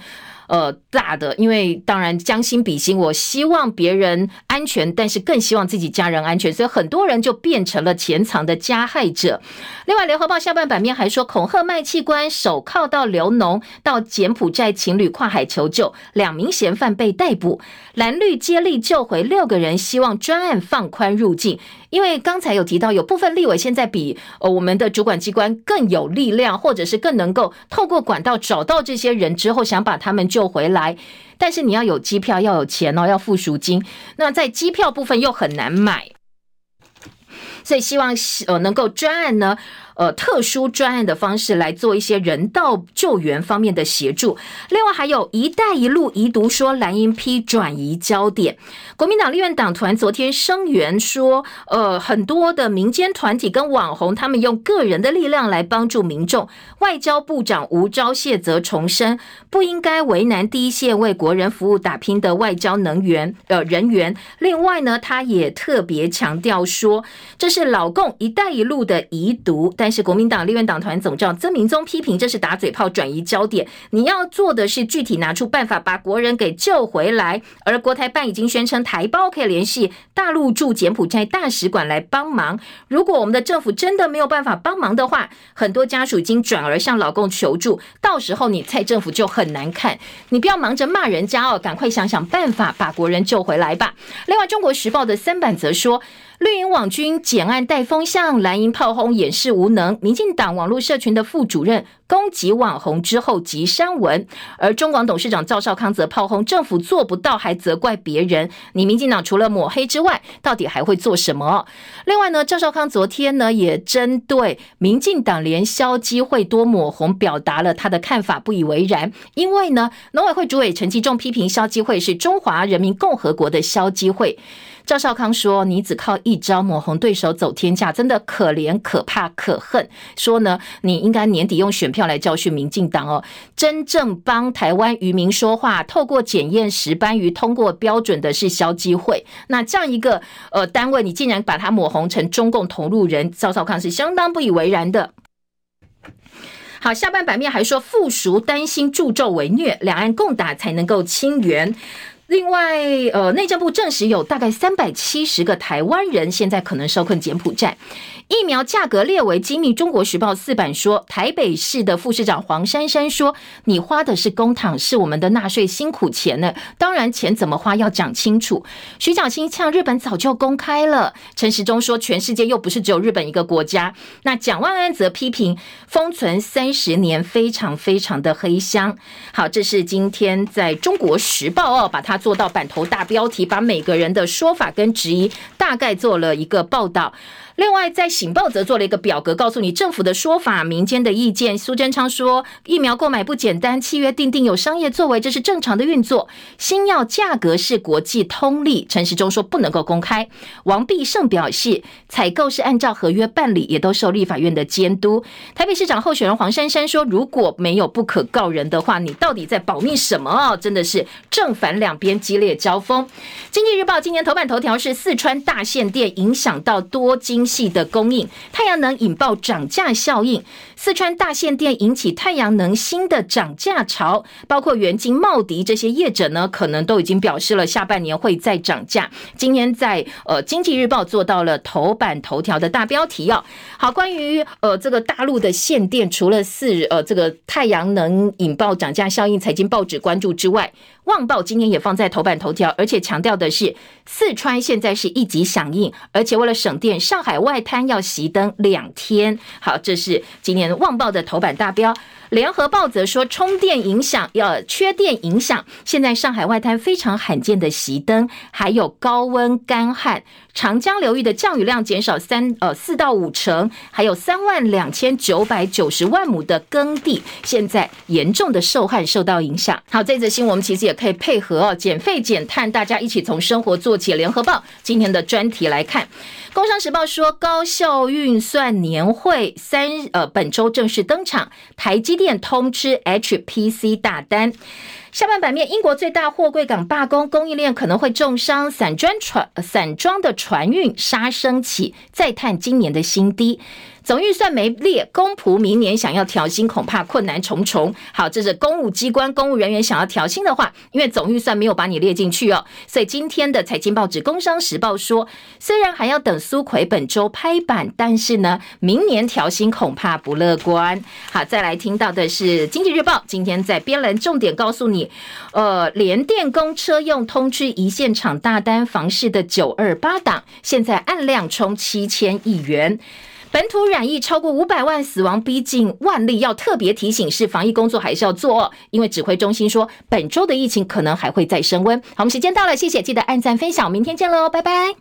[0.48, 9.42] 呃，大的，因为当然将心比心，我希望别人安全，但是更希望自己家人安全，所以很多人就变成了潜藏的加害者。
[9.86, 17.60] 另外，联合报下半版面还说，恐吓卖器官，手铐到流农，到柬埔寨情侣跨海求救，两名嫌犯被逮捕，
[17.94, 21.60] 蓝绿接力救回六个人，希望专案放宽入境。
[21.96, 30.98] 因为刚才有提到，有部分立委现在比呃我们的主管机关更有力量，或者是更能够透过管道找到这些人之后，想把他们救回来。
[31.38, 33.82] 但是你要有机票，要有钱哦，要付赎金。
[34.18, 36.10] 那在机票部分又很难买。
[37.64, 38.14] 所以希望
[38.48, 39.58] 呃能够专案呢。
[39.96, 44.38] 呃，特殊专案的方式来做一些人道救援方面的协助。
[44.70, 48.58] 另外，还有一带一路遗毒说蓝营批转移焦点。
[48.98, 56.48] 国民党立院党团昨天声援说，呃，很多的民间团体跟网红，他们用个人的力量来帮助民众。
[56.80, 59.18] 外交部长吴钊燮则重申，
[59.50, 64.16] 不应该为难第一线为国人服务打拼的外交能源呃人员。
[64.40, 67.04] 另外呢，他也特别强调说，
[67.38, 69.74] 这是老共一带一路的遗毒。
[69.86, 77.40] 但是国民党立院党团总召曾明宗批评这是打嘴炮转移焦点，你要做的是具体拿出办法把国人给救回来。
[77.66, 82.60] 而国台办已经宣称台胞可以联系大陆驻柬埔寨大使馆来帮忙。
[82.88, 90.00] 如果我们的政府真的没有办法帮忙的话，很多家属已经转而向老共求助，到时候你蔡政府就很难看。
[90.30, 93.94] 你不要忙着骂人家哦，赶快想想办法把国人救回来吧。
[94.26, 96.02] 另外，《中国时报》的三版则说。
[96.40, 99.98] 绿营网军简案带风向，蓝营炮轰掩饰无能。
[100.02, 104.28] 民进党网络社群的副主任攻击网红之后即删文，
[104.58, 108.50] 而中广董事长赵少康则炮轰政府做不到，还责怪别人。
[108.74, 111.66] 你民进党除了抹黑之外，到底还会做什么？
[112.06, 119.14] 另外呢，赵少康昨天呢也针对民进党连消基会多抹红，表达了他的看法，不以为然。
[119.36, 124.38] 因为呢，农委会主委陈其仲批评消基会是中华人民共和国的消基会。
[124.86, 129.90] 赵少康说：“你只靠一招抹红对手走天价，真的可怜、可怕、可恨。
[130.16, 133.24] 说呢，你应该年底用选票来教训民进党哦，
[133.56, 139.26] 真正帮台湾渔民说话，透过检验石斑鱼通过标准的是消基会。
[139.48, 140.22] 那这样一个
[140.52, 145.12] 呃单位，你竟然把它抹红成中共同路人，赵少康是相当不以为然的。
[146.80, 151.76] 好，下半版面还说，副淑担心助纣为虐，两岸共打才能够清源。”
[152.28, 152.80] 另外，
[153.14, 157.78] 呃，内政部证实有大概三百七十个台湾人现在可能受困柬埔寨。
[158.28, 166.52] 疫苗价格列为机密，《中国时报》四版说，台北市的副市长黄珊珊说：“你花的是公帑，是我们的纳税辛苦钱呢。
[166.80, 168.66] 当然，钱怎么花要讲清楚。”
[168.98, 171.14] 徐巧芯呛日本早就公开了。
[171.36, 173.94] 陈时中说：“全世界又不是只有日本一个国家。”
[174.26, 175.56] 那蒋万安则批评
[175.86, 178.98] 封存三十年，非常非常的黑箱。
[179.34, 187.14] 好，这是今天在中国时报哦，把它做到版头大标题，把每个人的说法跟质疑大概做了一个报道。
[187.56, 191.58] 另外，在《醒报》则做了一个表格，告诉你政府的说法、民间的意见。
[191.58, 196.28] 苏贞昌说，疫苗购买不简单，契约订定有商业作为，这是正常的运作。
[196.58, 200.28] 新药价格是国际通例，陈时中说不能够公开。
[200.66, 205.24] 王必胜表示，采购是按照合约办理，也都受立法院的监督。
[205.54, 210.58] 台北市长候选人黄珊珊说，如果没有不可告人的话，你到底在保密什么啊？
[210.58, 213.08] 真的是正反两边激烈交锋。
[213.50, 220.44] 经济日报今年头版头条是四川大限电影响到多金系的供应，太阳能引爆涨价效应。
[220.86, 229.10] 四川大限电引起太阳能新的涨价潮，包括元晶、茂迪这些业者呢，可能都已经表示了下半年会再涨价。
[229.36, 233.44] 今天在呃经济日报做到了头版头条的大标题哦。
[233.80, 240.72] 好，关于呃这个大陆的限电，除了四呃这个太阳能引爆涨价效应，财经报纸关注之外。
[241.06, 243.76] 旺报今天也放在头版头条，而且强调的是，
[244.08, 249.38] 四川现在是一级响应，而且为了省电，上海外滩要熄灯两天。
[249.60, 251.94] 好，这是今年旺报的头版大标。
[252.32, 260.24] 联合报则说，充电影响，要缺电影响，现在上海外滩非常罕见的熄灯，还有高温干旱，
[260.56, 269.80] 长江流域的降雨量减少三呃四到五成，还有三万两千九百九十万亩的耕地现在严重的受旱，受到影响。
[269.92, 274.16] 好，这则新闻我们其实也可以配合哦，减废减碳，大家一起从生活做起。
[274.16, 276.08] 联合报今天的专题来看。
[276.54, 284.54] 工商时报说，高效运算年会三呃本周正式登场，台积电通吃 HPC 大单。
[285.16, 293.62] 下半版面，英国最大货柜港罢工，供应链可能会重伤，散装船散装的船运杀声起，再探今年的新低。
[294.06, 297.94] 总预算没列，公仆明年想要调薪，恐怕困难重重。
[298.14, 302.64] 好，这是公务机关公务人员想要调薪的话，因为总预算没有把你列进去哦。
[302.86, 305.28] 所以今天的财经报纸《工商时报》说，
[305.60, 311.04] 虽然还要等苏奎本周拍板，但是呢，明年调薪恐怕不乐观。
[311.32, 315.10] 好，再来听到的是《经济日报》今天在边栏重点告诉你，
[315.52, 323.00] 呃，联电公车用通知一线厂大单，房市的九二八档现在按量冲七千亿元。
[323.56, 331.98] 本土染疫超过五百万，死亡逼近万例，要特别提醒是防疫工作还是要做，因为指挥中心说本周的疫情可能还会再升温。
[332.02, 334.94] 好，我们时间到了，谢谢，记得按赞分享，明天见喽，拜拜。